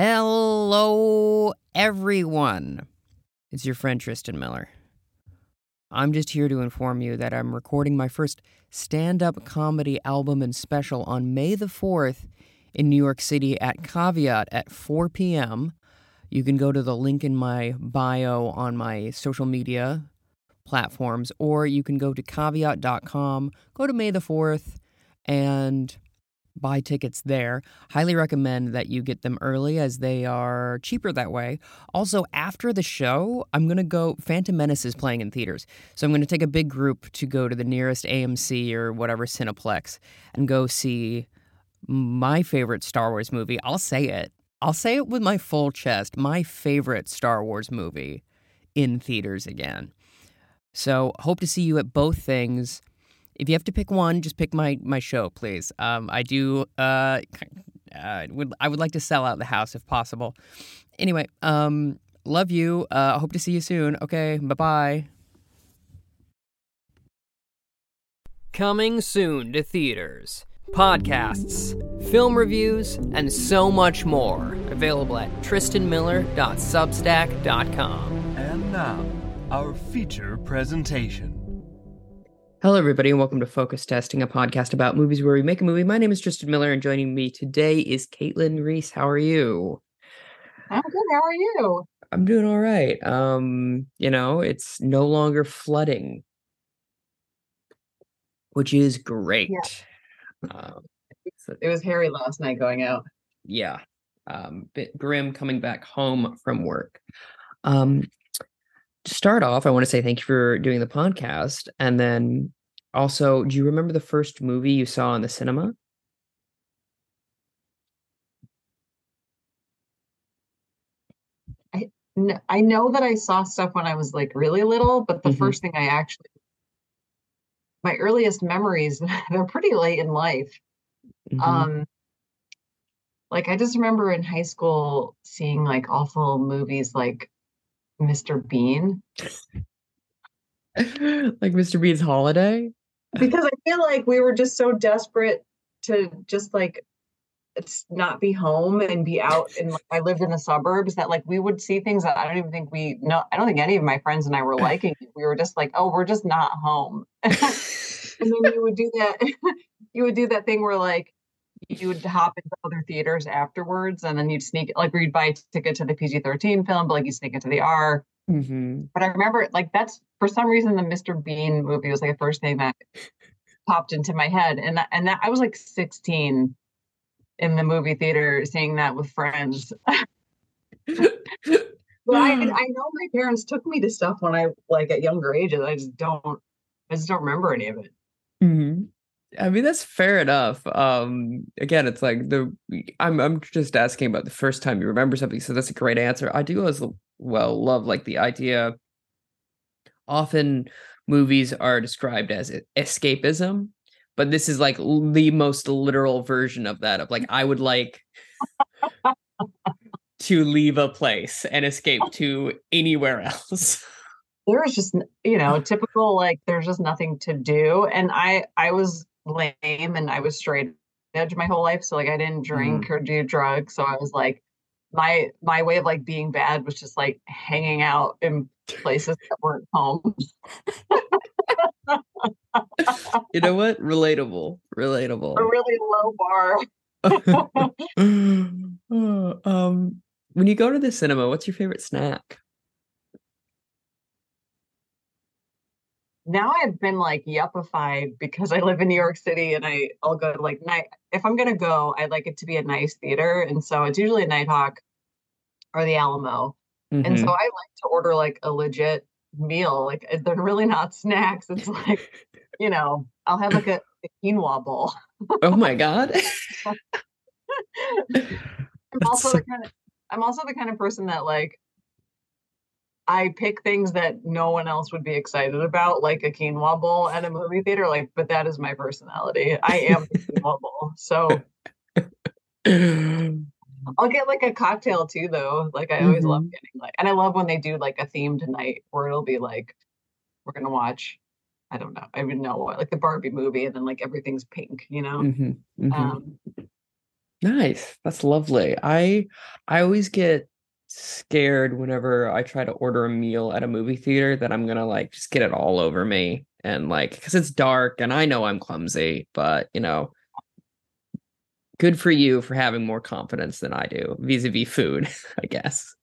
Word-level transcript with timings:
Hello, 0.00 1.54
everyone. 1.74 2.86
It's 3.50 3.66
your 3.66 3.74
friend 3.74 4.00
Tristan 4.00 4.38
Miller. 4.38 4.68
I'm 5.90 6.12
just 6.12 6.30
here 6.30 6.48
to 6.48 6.60
inform 6.60 7.00
you 7.00 7.16
that 7.16 7.34
I'm 7.34 7.52
recording 7.52 7.96
my 7.96 8.06
first 8.06 8.40
stand 8.70 9.24
up 9.24 9.44
comedy 9.44 9.98
album 10.04 10.40
and 10.40 10.54
special 10.54 11.02
on 11.02 11.34
May 11.34 11.56
the 11.56 11.66
4th 11.66 12.28
in 12.72 12.88
New 12.88 12.96
York 12.96 13.20
City 13.20 13.60
at 13.60 13.82
Caveat 13.82 14.46
at 14.52 14.70
4 14.70 15.08
p.m. 15.08 15.72
You 16.30 16.44
can 16.44 16.56
go 16.56 16.70
to 16.70 16.84
the 16.84 16.96
link 16.96 17.24
in 17.24 17.34
my 17.34 17.74
bio 17.76 18.50
on 18.50 18.76
my 18.76 19.10
social 19.10 19.46
media 19.46 20.04
platforms, 20.64 21.32
or 21.40 21.66
you 21.66 21.82
can 21.82 21.98
go 21.98 22.14
to 22.14 22.22
caveat.com, 22.22 23.50
go 23.74 23.88
to 23.88 23.92
May 23.92 24.12
the 24.12 24.20
4th, 24.20 24.76
and 25.24 25.98
buy 26.60 26.80
tickets 26.80 27.22
there. 27.24 27.62
Highly 27.90 28.14
recommend 28.14 28.74
that 28.74 28.88
you 28.88 29.02
get 29.02 29.22
them 29.22 29.38
early 29.40 29.78
as 29.78 29.98
they 29.98 30.24
are 30.24 30.78
cheaper 30.82 31.12
that 31.12 31.32
way. 31.32 31.58
Also, 31.94 32.24
after 32.32 32.72
the 32.72 32.82
show, 32.82 33.46
I'm 33.52 33.66
going 33.66 33.76
to 33.78 33.82
go. 33.82 34.16
Phantom 34.20 34.56
Menace 34.56 34.84
is 34.84 34.94
playing 34.94 35.20
in 35.20 35.30
theaters. 35.30 35.66
So 35.94 36.06
I'm 36.06 36.12
going 36.12 36.20
to 36.20 36.26
take 36.26 36.42
a 36.42 36.46
big 36.46 36.68
group 36.68 37.10
to 37.12 37.26
go 37.26 37.48
to 37.48 37.56
the 37.56 37.64
nearest 37.64 38.04
AMC 38.04 38.72
or 38.72 38.92
whatever 38.92 39.26
Cineplex 39.26 39.98
and 40.34 40.48
go 40.48 40.66
see 40.66 41.28
my 41.86 42.42
favorite 42.42 42.82
Star 42.84 43.10
Wars 43.10 43.32
movie. 43.32 43.58
I'll 43.62 43.78
say 43.78 44.08
it. 44.08 44.32
I'll 44.60 44.72
say 44.72 44.96
it 44.96 45.06
with 45.06 45.22
my 45.22 45.38
full 45.38 45.70
chest. 45.70 46.16
My 46.16 46.42
favorite 46.42 47.08
Star 47.08 47.44
Wars 47.44 47.70
movie 47.70 48.24
in 48.74 48.98
theaters 48.98 49.46
again. 49.46 49.92
So, 50.72 51.12
hope 51.20 51.40
to 51.40 51.46
see 51.46 51.62
you 51.62 51.78
at 51.78 51.92
both 51.92 52.18
things. 52.18 52.82
If 53.38 53.48
you 53.48 53.54
have 53.54 53.64
to 53.64 53.72
pick 53.72 53.90
one, 53.90 54.20
just 54.20 54.36
pick 54.36 54.52
my 54.52 54.78
my 54.82 54.98
show, 54.98 55.30
please. 55.30 55.72
Um, 55.78 56.10
I 56.12 56.22
do. 56.22 56.66
Uh, 56.76 57.20
uh, 57.94 58.26
would 58.30 58.52
I 58.60 58.68
would 58.68 58.80
like 58.80 58.92
to 58.92 59.00
sell 59.00 59.24
out 59.24 59.38
the 59.38 59.44
house 59.44 59.74
if 59.74 59.86
possible. 59.86 60.34
Anyway, 60.98 61.26
um, 61.42 61.98
love 62.24 62.50
you. 62.50 62.86
Uh, 62.90 63.18
hope 63.18 63.32
to 63.32 63.38
see 63.38 63.52
you 63.52 63.60
soon. 63.60 63.96
Okay, 64.02 64.38
bye 64.42 64.54
bye. 64.54 65.04
Coming 68.52 69.00
soon 69.00 69.52
to 69.52 69.62
theaters, 69.62 70.44
podcasts, 70.72 71.76
film 72.10 72.36
reviews, 72.36 72.96
and 73.12 73.32
so 73.32 73.70
much 73.70 74.04
more. 74.04 74.54
Available 74.72 75.16
at 75.16 75.30
tristanmiller.substack.com. 75.42 78.34
And 78.36 78.72
now, 78.72 79.04
our 79.52 79.74
feature 79.74 80.36
presentation. 80.38 81.37
Hello, 82.62 82.74
everybody, 82.76 83.10
and 83.10 83.18
welcome 83.18 83.40
to 83.40 83.46
Focus 83.46 83.86
Testing, 83.86 84.20
a 84.22 84.26
podcast 84.26 84.72
about 84.72 84.96
movies 84.96 85.22
where 85.22 85.34
we 85.34 85.42
make 85.42 85.60
a 85.60 85.64
movie. 85.64 85.84
My 85.84 85.98
name 85.98 86.10
is 86.10 86.20
Tristan 86.20 86.50
Miller, 86.50 86.72
and 86.72 86.82
joining 86.82 87.14
me 87.14 87.30
today 87.30 87.78
is 87.80 88.06
Caitlin 88.08 88.62
Reese. 88.64 88.90
How 88.90 89.08
are 89.08 89.18
you? 89.18 89.80
I'm 90.70 90.82
good. 90.82 91.02
How 91.12 91.20
are 91.22 91.32
you? 91.34 91.84
I'm 92.10 92.24
doing 92.24 92.46
all 92.46 92.58
right. 92.58 93.00
Um, 93.06 93.86
you 93.98 94.10
know, 94.10 94.40
it's 94.40 94.80
no 94.80 95.06
longer 95.06 95.44
flooding, 95.44 96.24
which 98.50 98.74
is 98.74 98.98
great. 98.98 99.50
Um, 100.50 100.80
so- 101.36 101.54
It 101.62 101.68
was 101.68 101.82
hairy 101.82 102.08
last 102.10 102.40
night 102.40 102.58
going 102.58 102.82
out. 102.82 103.04
yeah, 103.44 103.78
um, 104.26 104.68
bit 104.74 104.96
grim 104.98 105.32
coming 105.32 105.60
back 105.60 105.84
home 105.84 106.36
from 106.42 106.64
work. 106.64 106.98
Um, 107.64 108.04
start 109.04 109.42
off, 109.42 109.66
I 109.66 109.70
want 109.70 109.84
to 109.84 109.90
say 109.90 110.02
thank 110.02 110.20
you 110.20 110.24
for 110.24 110.58
doing 110.58 110.80
the 110.80 110.86
podcast, 110.86 111.68
and 111.78 111.98
then 111.98 112.52
also, 112.94 113.44
do 113.44 113.56
you 113.56 113.64
remember 113.64 113.92
the 113.92 114.00
first 114.00 114.40
movie 114.42 114.72
you 114.72 114.86
saw 114.86 115.14
in 115.14 115.22
the 115.22 115.28
cinema? 115.28 115.72
I 122.48 122.60
know 122.60 122.90
that 122.90 123.02
I 123.02 123.14
saw 123.14 123.44
stuff 123.44 123.74
when 123.74 123.86
I 123.86 123.94
was 123.94 124.12
like 124.12 124.32
really 124.34 124.62
little, 124.62 125.04
but 125.04 125.22
the 125.22 125.30
Mhm. 125.30 125.38
first 125.38 125.62
thing 125.62 125.72
I 125.74 125.86
actually, 125.86 126.26
my 127.84 127.94
earliest 127.94 128.42
memories, 128.42 129.00
they're 129.30 129.44
pretty 129.44 129.74
late 129.74 129.98
in 129.98 130.08
life. 130.08 130.58
Mhm. 131.32 131.42
Um, 131.42 131.86
like 133.30 133.48
I 133.48 133.56
just 133.56 133.76
remember 133.76 134.10
in 134.10 134.22
high 134.22 134.42
school 134.42 135.14
seeing 135.22 135.64
like 135.64 135.88
awful 135.90 136.38
movies 136.38 136.94
like 136.94 137.30
Mr. 138.00 138.46
Bean 138.46 139.02
like 140.76 141.52
Mr. 141.52 141.80
Bean's 141.80 142.00
Holiday. 142.00 142.70
because 143.18 143.44
I 143.44 143.50
feel 143.68 143.80
like 143.80 144.06
we 144.06 144.20
were 144.20 144.32
just 144.32 144.56
so 144.56 144.72
desperate 144.72 145.44
to 145.82 146.10
just 146.26 146.54
like 146.54 146.84
it's 147.56 147.84
not 147.90 148.20
be 148.20 148.30
home 148.30 148.80
and 148.80 149.04
be 149.04 149.20
out 149.20 149.50
and 149.58 149.72
like, 149.72 149.82
I 149.90 149.98
lived 150.00 150.20
in 150.20 150.30
the 150.30 150.38
suburbs 150.38 150.94
that 150.94 151.08
like 151.08 151.24
we 151.26 151.40
would 151.40 151.60
see 151.60 151.80
things 151.80 152.04
that 152.04 152.16
I 152.16 152.24
don't 152.26 152.38
even 152.38 152.52
think 152.52 152.70
we 152.70 152.98
know 153.00 153.24
I 153.32 153.36
don't 153.36 153.46
think 153.46 153.58
any 153.58 153.76
of 153.76 153.82
my 153.82 153.98
friends 153.98 154.26
and 154.26 154.36
I 154.36 154.42
were 154.42 154.56
liking 154.56 154.94
it. 155.00 155.08
We 155.16 155.24
were 155.24 155.34
just 155.34 155.56
like, 155.56 155.72
oh, 155.74 155.90
we're 155.90 156.04
just 156.04 156.24
not 156.24 156.52
home. 156.52 157.04
and 157.24 157.34
then 157.34 158.52
you 158.54 158.62
would 158.62 158.76
do 158.76 158.90
that 158.98 159.16
you 159.92 160.04
would 160.04 160.14
do 160.14 160.28
that 160.28 160.46
thing 160.46 160.62
where 160.62 160.76
like 160.76 161.12
you 161.68 161.88
would 161.88 162.04
hop 162.04 162.34
into 162.36 162.50
other 162.64 162.84
theaters 162.86 163.26
afterwards 163.26 164.04
and 164.04 164.18
then 164.18 164.30
you'd 164.30 164.42
sneak 164.42 164.72
like 164.76 164.92
we'd 164.92 165.12
buy 165.12 165.26
a 165.26 165.34
ticket 165.52 165.76
to 165.76 165.84
the 165.84 165.94
PG-13 165.94 166.66
film, 166.66 166.88
but 166.88 166.94
like 166.94 167.06
you 167.06 167.12
sneak 167.12 167.34
into 167.34 167.48
the 167.48 167.60
R. 167.60 168.04
hmm 168.26 168.82
But 168.94 169.02
I 169.02 169.06
remember 169.06 169.48
like 169.52 169.70
that's 169.72 170.00
for 170.18 170.28
some 170.28 170.46
reason 170.46 170.76
the 170.76 170.82
Mr. 170.82 171.22
Bean 171.22 171.64
movie 171.64 171.90
was 171.90 172.00
like 172.00 172.12
the 172.12 172.18
first 172.18 172.40
thing 172.40 172.58
that 172.58 172.76
popped 173.68 173.92
into 173.92 174.14
my 174.14 174.28
head. 174.28 174.58
And 174.58 174.76
that, 174.76 174.88
and 174.92 175.06
that 175.08 175.20
I 175.22 175.30
was 175.30 175.40
like 175.40 175.56
16 175.56 176.54
in 177.38 177.56
the 177.56 177.62
movie 177.62 177.94
theater 177.94 178.44
seeing 178.44 178.76
that 178.76 178.96
with 178.96 179.10
friends. 179.10 179.72
But 182.08 182.16
I, 182.16 182.32
I 182.32 182.36
know 182.38 182.90
my 182.94 183.08
parents 183.14 183.44
took 183.44 183.66
me 183.66 183.80
to 183.80 183.90
stuff 183.90 184.16
when 184.20 184.34
I 184.34 184.46
like 184.70 184.90
at 184.90 185.02
younger 185.02 185.34
ages. 185.34 185.60
I 185.60 185.74
just 185.74 185.94
don't 185.94 186.40
I 186.90 186.94
just 186.94 187.06
don't 187.06 187.20
remember 187.22 187.52
any 187.52 187.68
of 187.68 187.76
it. 187.76 187.90
hmm 188.40 188.84
I 189.38 189.50
mean, 189.50 189.64
that's 189.64 189.84
fair 189.84 190.18
enough. 190.20 190.66
Um, 190.66 191.44
again, 191.60 191.86
it's 191.86 192.02
like 192.02 192.28
the 192.28 192.54
I'm 192.98 193.20
I'm 193.20 193.40
just 193.40 193.76
asking 193.76 194.06
about 194.06 194.24
the 194.24 194.30
first 194.30 194.62
time 194.62 194.80
you 194.80 194.86
remember 194.86 195.16
something, 195.16 195.40
so 195.40 195.52
that's 195.52 195.70
a 195.70 195.74
great 195.74 195.98
answer. 195.98 196.30
I 196.32 196.42
do 196.42 196.66
as 196.66 196.82
well 197.18 197.62
love 197.62 197.84
like 197.84 198.04
the 198.04 198.18
idea. 198.18 198.74
Often 200.06 200.70
movies 201.06 201.52
are 201.52 201.80
described 201.80 202.30
as 202.30 202.52
escapism, 202.76 203.68
but 204.16 204.30
this 204.30 204.48
is 204.48 204.58
like 204.58 204.78
the 204.78 205.30
most 205.30 205.68
literal 205.68 206.22
version 206.22 206.66
of 206.66 206.80
that. 206.80 207.00
Of 207.00 207.10
like, 207.10 207.26
I 207.28 207.44
would 207.44 207.60
like 207.60 208.00
to 210.20 210.44
leave 210.44 210.78
a 210.78 210.88
place 210.88 211.44
and 211.44 211.66
escape 211.66 212.02
to 212.12 212.54
anywhere 212.72 213.20
else. 213.20 213.84
There 214.46 214.62
was 214.64 214.74
just 214.74 214.94
you 215.24 215.36
know 215.36 215.60
typical 215.60 216.16
like 216.16 216.40
there's 216.46 216.64
just 216.64 216.80
nothing 216.80 217.18
to 217.18 217.34
do, 217.34 217.84
and 217.84 218.10
I 218.10 218.44
I 218.56 218.72
was 218.72 219.04
lame 219.28 219.96
and 219.96 220.10
I 220.10 220.20
was 220.20 220.36
straight 220.36 220.72
edge 221.14 221.34
my 221.34 221.46
whole 221.46 221.62
life, 221.62 221.82
so 221.84 221.96
like 221.96 222.08
I 222.08 222.16
didn't 222.16 222.44
drink 222.44 222.90
or 222.90 223.00
do 223.00 223.22
drugs, 223.22 223.74
so 223.74 223.82
I 223.82 223.96
was 224.00 224.12
like 224.12 224.42
my 224.92 225.30
my 225.42 225.62
way 225.62 225.76
of 225.76 225.84
like 225.84 226.04
being 226.04 226.30
bad 226.30 226.64
was 226.64 226.78
just 226.78 226.96
like 226.96 227.20
hanging 227.26 227.82
out 227.82 228.16
in 228.22 228.48
places 228.66 229.16
that 229.16 229.36
weren't 229.42 229.68
home. 229.72 230.14
you 233.32 233.40
know 233.40 233.54
what? 233.54 233.80
Relatable, 233.80 234.58
relatable. 234.76 235.38
A 235.38 235.44
really 235.44 235.78
low 235.80 236.14
bar. 236.18 236.58
Um, 238.90 240.02
when 240.32 240.46
you 240.46 240.54
go 240.54 240.70
to 240.70 240.78
the 240.78 240.90
cinema, 240.90 241.28
what's 241.28 241.46
your 241.46 241.54
favorite 241.54 241.82
snack? 241.82 242.38
Now 246.30 246.52
I've 246.62 246.78
been 246.78 246.98
like 246.98 247.24
yuppified 247.24 248.18
because 248.18 248.52
I 248.52 248.58
live 248.60 248.80
in 248.82 248.88
New 248.88 248.94
York 248.94 249.16
City 249.16 249.54
and 249.54 249.64
I 249.66 249.88
I'll 250.02 250.16
go 250.16 250.32
to 250.34 250.42
like 250.42 250.60
night 250.64 250.88
if 251.10 251.24
I'm 251.24 251.36
gonna 251.36 251.56
go, 251.56 251.94
I 251.98 252.04
like 252.04 252.26
it 252.26 252.36
to 252.38 252.46
be 252.46 252.56
a 252.56 252.62
nice 252.62 252.94
theater. 252.96 253.40
And 253.40 253.64
so 253.64 253.84
it's 253.84 253.98
usually 253.98 254.24
a 254.24 254.28
Nitehawk 254.28 254.76
or 255.74 255.86
the 255.86 255.96
Alamo. 255.96 256.54
And 256.90 257.18
so 257.18 257.24
Mhm. 257.26 257.28
I 257.28 257.44
like 257.44 257.72
to 257.82 257.88
order 257.90 258.14
like 258.14 258.38
a 258.42 258.52
legit 258.52 259.06
meal. 259.38 259.86
Like 259.86 260.06
uh, 260.12 260.18
they're 260.22 260.36
really 260.36 260.66
not 260.66 260.94
snacks. 260.94 261.46
It's 261.48 261.66
like, 261.66 262.28
you 262.60 262.68
know, 262.70 263.06
I'll 263.26 263.38
have 263.38 263.54
like 263.54 263.66
a, 263.66 263.80
a 264.04 264.08
quinoa 264.22 264.62
bowl. 264.64 264.92
oh 265.42 265.56
my 265.56 265.74
god. 265.74 266.12
I'm 268.14 269.06
also 269.06 269.28
so- 269.30 269.36
the 269.38 269.42
kind 269.44 269.64
of 269.64 269.72
I'm 270.10 270.22
also 270.22 270.42
the 270.46 270.54
kind 270.54 270.70
of 270.70 270.78
person 270.78 271.06
that 271.06 271.24
like 271.24 271.58
I 273.10 273.32
pick 273.34 273.62
things 273.62 273.92
that 273.92 274.22
no 274.24 274.50
one 274.50 274.68
else 274.68 274.92
would 274.92 275.02
be 275.02 275.14
excited 275.14 275.58
about, 275.58 276.02
like 276.02 276.22
a 276.22 276.30
quinoa 276.30 276.78
bowl 276.78 277.08
at 277.08 277.24
a 277.24 277.30
movie 277.30 277.62
theater. 277.62 277.88
Like, 277.88 278.10
but 278.14 278.28
that 278.28 278.46
is 278.46 278.58
my 278.58 278.74
personality. 278.74 279.56
I 279.62 279.78
am 279.78 280.06
the 280.10 280.18
quinoa 280.18 280.60
bowl. 280.60 280.92
So 280.96 281.42
I'll 283.98 284.08
get 284.10 284.26
like 284.28 284.42
a 284.42 284.52
cocktail 284.52 285.06
too, 285.06 285.28
though. 285.30 285.70
Like 285.72 285.90
I 285.90 286.04
always 286.04 286.24
love 286.24 286.42
Mhm. 286.42 286.50
getting 286.50 286.70
like, 286.80 286.94
and 286.98 287.08
I 287.08 287.12
love 287.12 287.34
when 287.34 287.46
they 287.46 287.56
do 287.56 287.78
like 287.78 287.96
a 287.98 288.06
themed 288.06 288.46
night 288.46 288.84
where 288.90 289.06
it'll 289.08 289.22
be 289.22 289.38
like, 289.38 289.74
we're 290.44 290.52
gonna 290.52 290.68
watch, 290.68 291.18
I 291.70 291.78
don't 291.78 291.94
know, 291.94 292.04
I 292.12 292.20
even 292.20 292.42
know 292.42 292.58
what, 292.58 292.78
like 292.78 292.90
the 292.90 292.96
Barbie 292.98 293.30
movie, 293.30 293.64
and 293.64 293.74
then 293.74 293.86
like 293.86 294.02
everything's 294.02 294.44
pink, 294.44 294.86
you 294.90 295.00
know. 295.02 295.18
Mhm, 295.22 295.56
mhm. 295.80 295.92
Um, 295.94 296.38
Nice. 297.40 297.96
That's 298.04 298.24
lovely. 298.24 298.76
I 298.82 299.28
I 299.68 299.80
always 299.82 300.08
get 300.08 300.48
scared 300.88 301.78
whenever 301.78 302.30
I 302.30 302.42
try 302.42 302.64
to 302.64 302.72
order 302.72 303.04
a 303.04 303.10
meal 303.10 303.52
at 303.52 303.62
a 303.62 303.68
movie 303.68 303.96
theater 303.96 304.36
that 304.36 304.52
I'm 304.52 304.66
gonna 304.66 304.86
like 304.86 305.12
just 305.12 305.30
get 305.30 305.42
it 305.42 305.52
all 305.52 305.78
over 305.78 306.04
me 306.04 306.46
and 306.64 306.88
like 306.88 307.10
because 307.10 307.34
it's 307.34 307.50
dark 307.50 308.00
and 308.00 308.12
I 308.12 308.24
know 308.26 308.44
I'm 308.44 308.58
clumsy, 308.58 309.28
but 309.34 309.68
you 309.74 309.80
know, 309.80 310.12
good 311.78 312.00
for 312.00 312.10
you 312.10 312.42
for 312.42 312.54
having 312.54 312.84
more 312.84 313.00
confidence 313.00 313.60
than 313.60 313.72
I 313.72 313.86
do 313.86 314.16
vis-a-vis 314.18 314.68
food, 314.68 315.08
I 315.42 315.46
guess. 315.46 315.94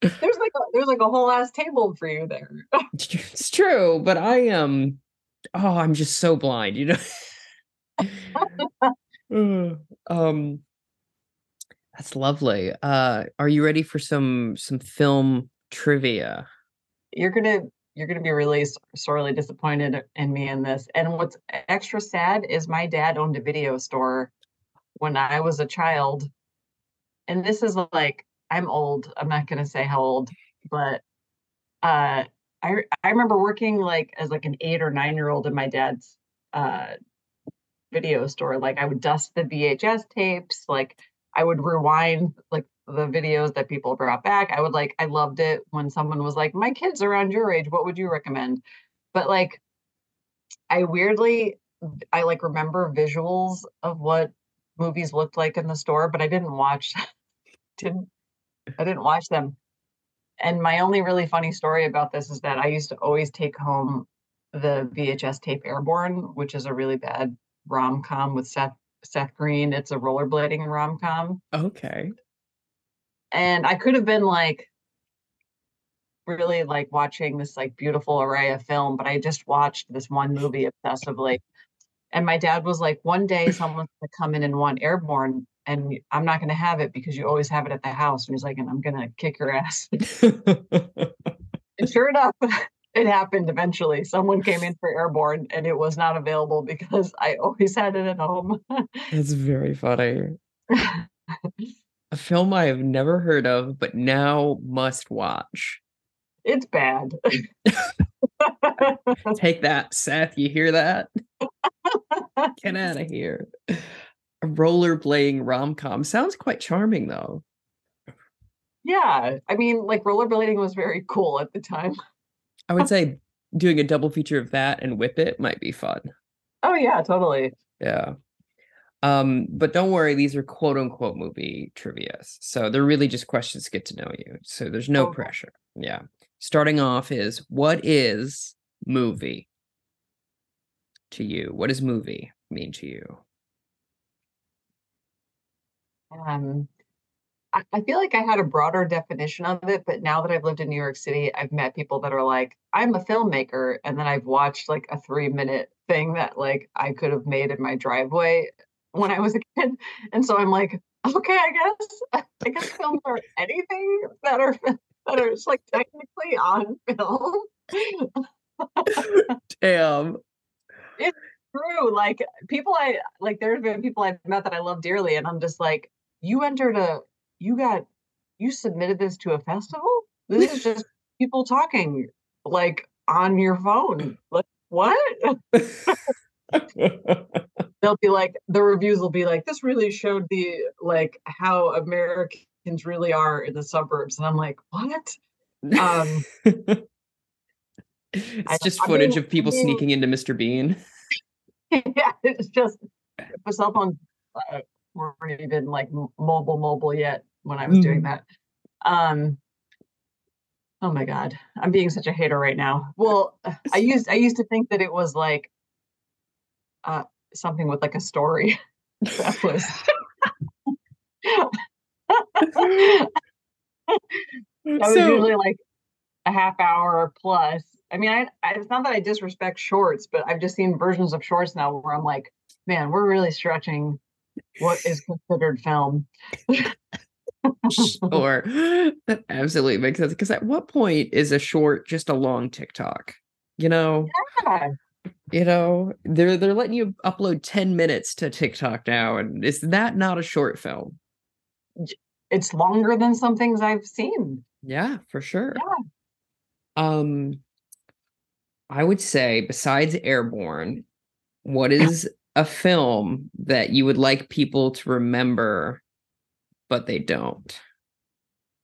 There's 0.00 0.12
like 0.12 0.52
a, 0.56 0.60
there's 0.72 0.86
like 0.86 1.00
a 1.00 1.08
whole 1.08 1.30
ass 1.30 1.52
table 1.52 1.94
for 1.94 2.08
you 2.08 2.26
there. 2.26 2.50
it's 2.92 3.50
true, 3.50 4.00
but 4.04 4.16
I 4.16 4.48
am 4.48 4.98
um, 5.54 5.62
oh, 5.62 5.78
I'm 5.78 5.94
just 5.94 6.18
so 6.18 6.36
blind, 6.36 6.76
you 6.76 6.86
know. 6.86 6.96
um 10.08 10.60
that's 12.02 12.16
lovely. 12.16 12.72
Uh 12.82 13.24
are 13.38 13.48
you 13.48 13.64
ready 13.64 13.82
for 13.82 14.00
some 14.00 14.56
some 14.56 14.80
film 14.80 15.48
trivia? 15.70 16.48
You're 17.12 17.30
gonna 17.30 17.60
you're 17.94 18.08
gonna 18.08 18.20
be 18.20 18.30
really 18.30 18.66
sorely 18.96 19.32
disappointed 19.32 20.02
in 20.16 20.32
me 20.32 20.48
in 20.48 20.62
this. 20.62 20.88
And 20.96 21.12
what's 21.12 21.36
extra 21.68 22.00
sad 22.00 22.44
is 22.50 22.66
my 22.66 22.86
dad 22.88 23.18
owned 23.18 23.36
a 23.36 23.40
video 23.40 23.78
store 23.78 24.32
when 24.94 25.16
I 25.16 25.40
was 25.40 25.60
a 25.60 25.66
child. 25.66 26.24
And 27.28 27.44
this 27.44 27.62
is 27.62 27.76
like 27.92 28.26
I'm 28.50 28.68
old. 28.68 29.12
I'm 29.16 29.28
not 29.28 29.46
gonna 29.46 29.66
say 29.66 29.84
how 29.84 30.00
old, 30.00 30.28
but 30.68 31.02
uh 31.84 32.24
I 32.64 32.74
I 33.04 33.10
remember 33.10 33.38
working 33.38 33.76
like 33.76 34.12
as 34.18 34.28
like 34.28 34.44
an 34.44 34.56
eight 34.60 34.82
or 34.82 34.90
nine 34.90 35.14
year 35.14 35.28
old 35.28 35.46
in 35.46 35.54
my 35.54 35.68
dad's 35.68 36.16
uh 36.52 36.94
video 37.92 38.26
store. 38.26 38.58
Like 38.58 38.78
I 38.78 38.86
would 38.86 39.00
dust 39.00 39.36
the 39.36 39.44
VHS 39.44 40.08
tapes, 40.08 40.64
like 40.68 40.98
I 41.34 41.44
would 41.44 41.62
rewind 41.62 42.34
like 42.50 42.66
the 42.86 43.06
videos 43.06 43.54
that 43.54 43.68
people 43.68 43.96
brought 43.96 44.24
back. 44.24 44.52
I 44.52 44.60
would 44.60 44.72
like 44.72 44.94
I 44.98 45.06
loved 45.06 45.40
it 45.40 45.62
when 45.70 45.90
someone 45.90 46.22
was 46.22 46.36
like, 46.36 46.54
"My 46.54 46.72
kids 46.72 47.02
around 47.02 47.32
your 47.32 47.52
age, 47.52 47.70
what 47.70 47.84
would 47.84 47.98
you 47.98 48.10
recommend?" 48.10 48.62
But 49.14 49.28
like 49.28 49.60
I 50.70 50.84
weirdly 50.84 51.58
I 52.12 52.22
like 52.22 52.42
remember 52.42 52.92
visuals 52.94 53.64
of 53.82 54.00
what 54.00 54.32
movies 54.78 55.12
looked 55.12 55.36
like 55.36 55.56
in 55.56 55.66
the 55.66 55.76
store, 55.76 56.08
but 56.08 56.22
I 56.22 56.28
didn't 56.28 56.52
watch 56.52 56.94
didn't 57.78 58.08
I 58.78 58.84
didn't 58.84 59.02
watch 59.02 59.28
them. 59.28 59.56
And 60.40 60.62
my 60.62 60.80
only 60.80 61.02
really 61.02 61.26
funny 61.26 61.52
story 61.52 61.84
about 61.84 62.12
this 62.12 62.30
is 62.30 62.40
that 62.40 62.58
I 62.58 62.68
used 62.68 62.90
to 62.90 62.96
always 62.96 63.30
take 63.30 63.56
home 63.56 64.06
the 64.52 64.88
VHS 64.92 65.40
tape 65.40 65.62
Airborne, 65.64 66.34
which 66.34 66.54
is 66.54 66.66
a 66.66 66.74
really 66.74 66.96
bad 66.96 67.36
rom 67.68 68.02
com 68.02 68.34
with 68.34 68.48
Seth 68.48 68.74
Seth 69.04 69.34
Green. 69.34 69.72
It's 69.72 69.90
a 69.90 69.96
rollerblading 69.96 70.66
rom 70.66 70.98
com. 70.98 71.40
Okay. 71.52 72.10
And 73.32 73.66
I 73.66 73.74
could 73.74 73.94
have 73.94 74.04
been 74.04 74.22
like 74.22 74.68
really 76.26 76.62
like 76.64 76.88
watching 76.92 77.36
this 77.36 77.56
like 77.56 77.76
beautiful 77.76 78.22
array 78.22 78.52
of 78.52 78.62
film, 78.62 78.96
but 78.96 79.06
I 79.06 79.18
just 79.18 79.46
watched 79.46 79.92
this 79.92 80.08
one 80.08 80.34
movie 80.34 80.68
obsessively. 80.68 81.38
And 82.12 82.26
my 82.26 82.38
dad 82.38 82.64
was 82.64 82.80
like, 82.80 83.00
one 83.02 83.26
day 83.26 83.50
someone's 83.52 83.88
gonna 84.00 84.10
come 84.16 84.34
in 84.34 84.42
and 84.42 84.56
want 84.56 84.82
airborne, 84.82 85.46
and 85.66 85.98
I'm 86.10 86.24
not 86.24 86.40
gonna 86.40 86.54
have 86.54 86.80
it 86.80 86.92
because 86.92 87.16
you 87.16 87.26
always 87.26 87.48
have 87.48 87.66
it 87.66 87.72
at 87.72 87.82
the 87.82 87.90
house. 87.90 88.28
And 88.28 88.34
he's 88.34 88.44
like, 88.44 88.58
and 88.58 88.68
I'm 88.68 88.80
gonna 88.80 89.08
kick 89.16 89.38
your 89.38 89.52
ass. 89.52 89.88
and 90.22 91.88
sure 91.88 92.08
enough, 92.08 92.34
it 92.94 93.06
happened 93.06 93.48
eventually. 93.48 94.04
Someone 94.04 94.42
came 94.42 94.62
in 94.62 94.74
for 94.80 94.90
airborne 94.90 95.46
and 95.50 95.66
it 95.66 95.78
was 95.78 95.96
not 95.96 96.16
available 96.16 96.62
because 96.62 97.12
I 97.18 97.36
always 97.36 97.74
had 97.74 97.96
it 97.96 98.06
at 98.06 98.18
home. 98.18 98.60
It's 99.10 99.32
very 99.32 99.74
funny. 99.74 100.36
a 100.70 102.16
film 102.16 102.52
I 102.52 102.64
have 102.64 102.80
never 102.80 103.20
heard 103.20 103.46
of, 103.46 103.78
but 103.78 103.94
now 103.94 104.58
must 104.64 105.10
watch. 105.10 105.80
It's 106.44 106.66
bad. 106.66 107.14
Take 109.36 109.62
that, 109.62 109.94
Seth. 109.94 110.36
You 110.36 110.48
hear 110.48 110.72
that? 110.72 111.08
Get 112.62 112.76
out 112.76 113.00
of 113.00 113.06
here. 113.06 113.48
A 113.68 114.46
rollerblading 114.46 115.40
rom 115.42 115.74
com 115.74 116.04
sounds 116.04 116.36
quite 116.36 116.60
charming, 116.60 117.06
though. 117.06 117.42
Yeah. 118.84 119.38
I 119.48 119.56
mean, 119.56 119.86
like 119.86 120.02
rollerblading 120.02 120.56
was 120.56 120.74
very 120.74 121.04
cool 121.08 121.40
at 121.40 121.52
the 121.52 121.60
time. 121.60 121.94
I 122.68 122.74
would 122.74 122.88
say 122.88 123.18
doing 123.56 123.80
a 123.80 123.84
double 123.84 124.10
feature 124.10 124.38
of 124.38 124.50
that 124.50 124.82
and 124.82 124.98
Whip 124.98 125.18
It 125.18 125.38
might 125.38 125.60
be 125.60 125.72
fun. 125.72 126.00
Oh 126.62 126.74
yeah, 126.74 127.02
totally. 127.02 127.52
Yeah. 127.80 128.14
Um, 129.02 129.46
but 129.50 129.72
don't 129.72 129.90
worry, 129.90 130.14
these 130.14 130.36
are 130.36 130.42
quote 130.42 130.78
unquote 130.78 131.16
movie 131.16 131.72
trivia. 131.74 132.18
So 132.22 132.70
they're 132.70 132.84
really 132.84 133.08
just 133.08 133.26
questions 133.26 133.64
to 133.64 133.70
get 133.70 133.84
to 133.86 133.96
know 133.96 134.10
you. 134.16 134.38
So 134.42 134.68
there's 134.68 134.88
no 134.88 135.06
okay. 135.08 135.14
pressure. 135.16 135.52
Yeah. 135.74 136.02
Starting 136.38 136.80
off 136.80 137.10
is 137.10 137.44
what 137.48 137.84
is 137.84 138.54
movie 138.86 139.48
to 141.12 141.24
you? 141.24 141.50
What 141.52 141.68
does 141.68 141.82
movie 141.82 142.32
mean 142.50 142.72
to 142.72 142.86
you? 142.86 143.18
Um 146.12 146.68
I 147.54 147.82
feel 147.82 147.98
like 147.98 148.14
I 148.14 148.22
had 148.22 148.38
a 148.38 148.44
broader 148.44 148.86
definition 148.86 149.44
of 149.44 149.68
it, 149.68 149.84
but 149.86 150.02
now 150.02 150.22
that 150.22 150.30
I've 150.30 150.44
lived 150.44 150.60
in 150.60 150.70
New 150.70 150.76
York 150.76 150.96
City, 150.96 151.34
I've 151.34 151.52
met 151.52 151.74
people 151.74 152.00
that 152.00 152.12
are 152.12 152.22
like, 152.22 152.56
I'm 152.72 152.94
a 152.94 153.04
filmmaker. 153.04 153.76
And 153.84 153.98
then 153.98 154.06
I've 154.06 154.24
watched 154.24 154.70
like 154.70 154.86
a 154.90 154.98
three 154.98 155.28
minute 155.28 155.70
thing 155.88 156.14
that 156.14 156.38
like 156.38 156.70
I 156.74 156.92
could 156.92 157.12
have 157.12 157.26
made 157.26 157.50
in 157.50 157.60
my 157.60 157.76
driveway 157.76 158.48
when 158.92 159.10
I 159.10 159.20
was 159.20 159.34
a 159.34 159.40
kid. 159.60 159.72
And 160.12 160.24
so 160.24 160.38
I'm 160.38 160.50
like, 160.50 160.80
okay, 161.06 161.36
I 161.36 161.52
guess 161.52 162.24
I 162.46 162.48
guess 162.48 162.68
films 162.70 163.00
are 163.04 163.18
anything 163.38 164.02
that 164.22 164.40
are 164.40 164.56
that 165.06 165.20
are 165.20 165.30
just 165.30 165.46
like 165.46 165.60
technically 165.72 166.36
on 166.38 166.78
film. 166.88 167.34
Damn. 169.60 170.16
It's 170.98 171.18
true. 171.54 171.94
Like 171.94 172.24
people 172.48 172.74
I 172.78 172.98
like 173.20 173.40
there's 173.40 173.62
been 173.62 173.82
people 173.82 174.04
I've 174.04 174.18
met 174.26 174.44
that 174.44 174.54
I 174.54 174.60
love 174.60 174.80
dearly, 174.80 175.16
and 175.16 175.26
I'm 175.26 175.40
just 175.40 175.60
like, 175.60 175.90
you 176.20 176.42
entered 176.42 176.76
a 176.76 177.00
you 177.42 177.56
got 177.56 177.84
you 178.38 178.50
submitted 178.50 178.98
this 178.98 179.16
to 179.18 179.32
a 179.32 179.38
festival? 179.38 179.90
This 180.28 180.52
is 180.54 180.62
just 180.62 180.84
people 181.20 181.44
talking 181.44 182.08
like 182.44 182.88
on 183.08 183.38
your 183.38 183.56
phone. 183.56 184.18
Like 184.30 184.46
what? 184.68 184.98
They'll 187.82 187.96
be 188.00 188.08
like 188.08 188.34
the 188.48 188.62
reviews 188.62 189.00
will 189.00 189.10
be 189.10 189.26
like 189.26 189.44
this 189.44 189.62
really 189.62 189.90
showed 189.90 190.26
the 190.30 190.56
like 190.80 191.20
how 191.24 191.74
Americans 191.74 192.86
really 192.86 193.12
are 193.12 193.42
in 193.42 193.54
the 193.54 193.62
suburbs 193.62 194.18
and 194.18 194.26
I'm 194.26 194.36
like, 194.36 194.58
"What?" 194.70 195.10
Um 195.78 196.24
It's 198.14 198.62
just 198.62 198.78
I, 198.82 198.86
footage 198.86 199.10
mean, 199.10 199.20
of 199.20 199.30
people 199.30 199.52
I 199.52 199.56
mean, 199.56 199.64
sneaking 199.64 199.88
into 199.88 200.06
Mr. 200.06 200.36
Bean. 200.36 200.76
Yeah, 201.70 202.12
it's 202.22 202.48
just 202.48 202.76
the 203.46 203.52
cell 203.54 203.72
phones 203.72 203.96
uh, 204.52 204.58
weren't 204.94 205.40
even 205.40 205.64
like 205.64 205.88
mobile 205.90 206.58
mobile 206.58 206.92
yet 206.92 207.24
when 207.42 207.58
I 207.58 207.68
was 207.68 207.78
mm. 207.78 207.82
doing 207.82 208.02
that. 208.02 208.24
Um, 208.84 209.38
oh 210.80 210.92
my 210.92 211.04
god, 211.04 211.38
I'm 211.60 211.70
being 211.70 211.90
such 211.90 212.06
a 212.06 212.12
hater 212.12 212.38
right 212.38 212.56
now. 212.56 212.92
Well, 212.96 213.38
I 213.72 213.78
used 213.78 214.08
I 214.08 214.14
used 214.14 214.36
to 214.36 214.44
think 214.44 214.70
that 214.70 214.80
it 214.80 214.92
was 214.92 215.14
like 215.14 215.50
uh, 216.84 217.04
something 217.34 217.68
with 217.68 217.82
like 217.82 217.94
a 217.94 218.00
story. 218.00 218.58
that 219.02 219.42
was. 219.42 219.64
that 221.24 223.08
was 224.64 224.94
so, 224.94 225.08
usually 225.08 225.36
like 225.36 225.56
a 226.26 226.32
half 226.32 226.58
hour 226.60 227.12
plus. 227.20 227.62
I 227.92 227.98
mean, 227.98 228.10
I, 228.10 228.26
I, 228.42 228.54
it's 228.54 228.70
not 228.70 228.84
that 228.84 228.94
I 228.94 229.00
disrespect 229.00 229.58
shorts, 229.58 230.08
but 230.10 230.24
I've 230.26 230.40
just 230.40 230.56
seen 230.56 230.78
versions 230.78 231.12
of 231.12 231.24
shorts 231.24 231.54
now 231.54 231.76
where 231.76 231.94
I'm 231.94 232.04
like, 232.04 232.32
man, 232.66 232.90
we're 232.90 233.08
really 233.08 233.30
stretching 233.30 233.98
what 234.60 234.84
is 234.86 235.00
considered 235.00 235.60
film 235.60 236.06
sure. 237.70 238.42
That 239.06 239.24
absolutely 239.28 239.78
makes 239.78 239.98
sense. 239.98 240.12
Because 240.12 240.30
at 240.30 240.42
what 240.42 240.68
point 240.68 241.10
is 241.12 241.32
a 241.32 241.38
short 241.38 241.86
just 241.86 242.08
a 242.08 242.14
long 242.14 242.50
TikTok? 242.50 243.14
You 243.58 243.68
know? 243.68 244.08
Yeah. 244.44 244.70
You 245.32 245.44
know, 245.44 245.92
they're 246.04 246.36
they're 246.36 246.54
letting 246.54 246.74
you 246.74 246.94
upload 247.04 247.40
10 247.42 247.74
minutes 247.74 248.14
to 248.16 248.30
TikTok 248.30 248.86
now. 248.86 249.16
And 249.16 249.44
is 249.44 249.60
that 249.60 249.96
not 249.96 250.18
a 250.18 250.22
short 250.22 250.58
film? 250.58 250.98
It's 252.30 252.54
longer 252.54 252.96
than 252.96 253.14
some 253.14 253.36
things 253.36 253.60
I've 253.60 253.84
seen. 253.84 254.44
Yeah, 254.62 254.98
for 255.08 255.20
sure. 255.20 255.54
Yeah. 255.56 255.84
Um 256.76 257.40
I 258.70 258.84
would 258.84 259.00
say 259.00 259.42
besides 259.42 259.96
Airborne, 260.02 260.84
what 261.42 261.72
is 261.72 262.08
a 262.36 262.44
film 262.44 263.30
that 263.40 263.70
you 263.70 263.84
would 263.84 263.98
like 263.98 264.30
people 264.30 264.70
to 264.70 264.90
remember 264.90 265.81
but 266.72 266.86
they 266.86 266.98
don't. 266.98 267.60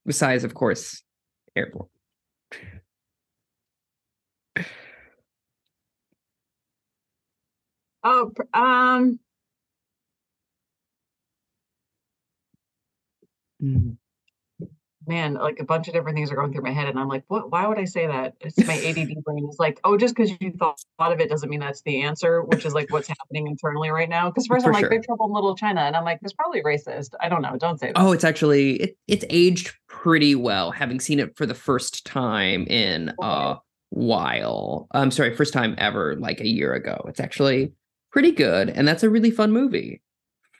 Besides, 0.06 0.42
of 0.42 0.54
course, 0.54 1.02
airport. 1.54 1.90
Oh, 8.02 8.32
um. 8.54 9.20
Mm 13.62 13.98
man, 15.08 15.34
like 15.34 15.58
a 15.60 15.64
bunch 15.64 15.88
of 15.88 15.94
different 15.94 16.16
things 16.16 16.30
are 16.30 16.36
going 16.36 16.52
through 16.52 16.62
my 16.62 16.70
head, 16.72 16.88
and 16.88 16.98
I'm 16.98 17.08
like, 17.08 17.24
what? 17.28 17.50
Why 17.50 17.66
would 17.66 17.78
I 17.78 17.84
say 17.84 18.06
that? 18.06 18.34
It's 18.40 18.58
my 18.66 18.74
ADD 18.74 19.22
brain 19.24 19.48
is 19.48 19.56
like, 19.58 19.80
oh, 19.84 19.96
just 19.96 20.14
because 20.14 20.30
you 20.40 20.52
thought, 20.52 20.78
thought 20.98 21.12
of 21.12 21.20
it 21.20 21.28
doesn't 21.28 21.48
mean 21.48 21.60
that's 21.60 21.82
the 21.82 22.02
answer, 22.02 22.42
which 22.42 22.64
is 22.64 22.74
like 22.74 22.92
what's 22.92 23.08
happening 23.08 23.46
internally 23.46 23.90
right 23.90 24.08
now. 24.08 24.28
Because 24.30 24.46
first 24.46 24.64
For 24.64 24.70
I'm 24.70 24.74
like, 24.74 24.82
sure. 24.82 24.90
Big 24.90 25.04
Trouble 25.04 25.26
in 25.26 25.32
Little 25.32 25.56
China, 25.56 25.80
and 25.80 25.96
I'm 25.96 26.04
like, 26.04 26.20
that's 26.20 26.32
probably 26.34 26.62
racist. 26.62 27.10
I 27.20 27.28
don't 27.28 27.42
know. 27.42 27.56
Don't 27.58 27.78
say 27.80 27.88
that. 27.88 27.96
Oh, 27.96 28.12
it's 28.12 28.24
actually 28.24 28.76
it, 28.76 28.98
it's 29.08 29.24
aged 29.30 29.74
pretty 29.88 30.34
well. 30.34 30.70
Having 30.70 31.00
seen 31.00 31.18
it 31.18 31.36
for 31.36 31.46
the 31.46 31.54
first 31.54 32.04
time 32.06 32.66
in 32.66 33.12
a 33.20 33.56
while. 33.90 34.86
I'm 34.92 35.10
sorry, 35.10 35.34
first 35.34 35.52
time 35.52 35.74
ever, 35.78 36.16
like 36.16 36.40
a 36.40 36.48
year 36.48 36.74
ago. 36.74 37.04
It's 37.08 37.20
actually 37.20 37.72
pretty 38.12 38.32
good, 38.32 38.68
and 38.70 38.86
that's 38.86 39.02
a 39.02 39.10
really 39.10 39.30
fun 39.30 39.52
movie. 39.52 40.02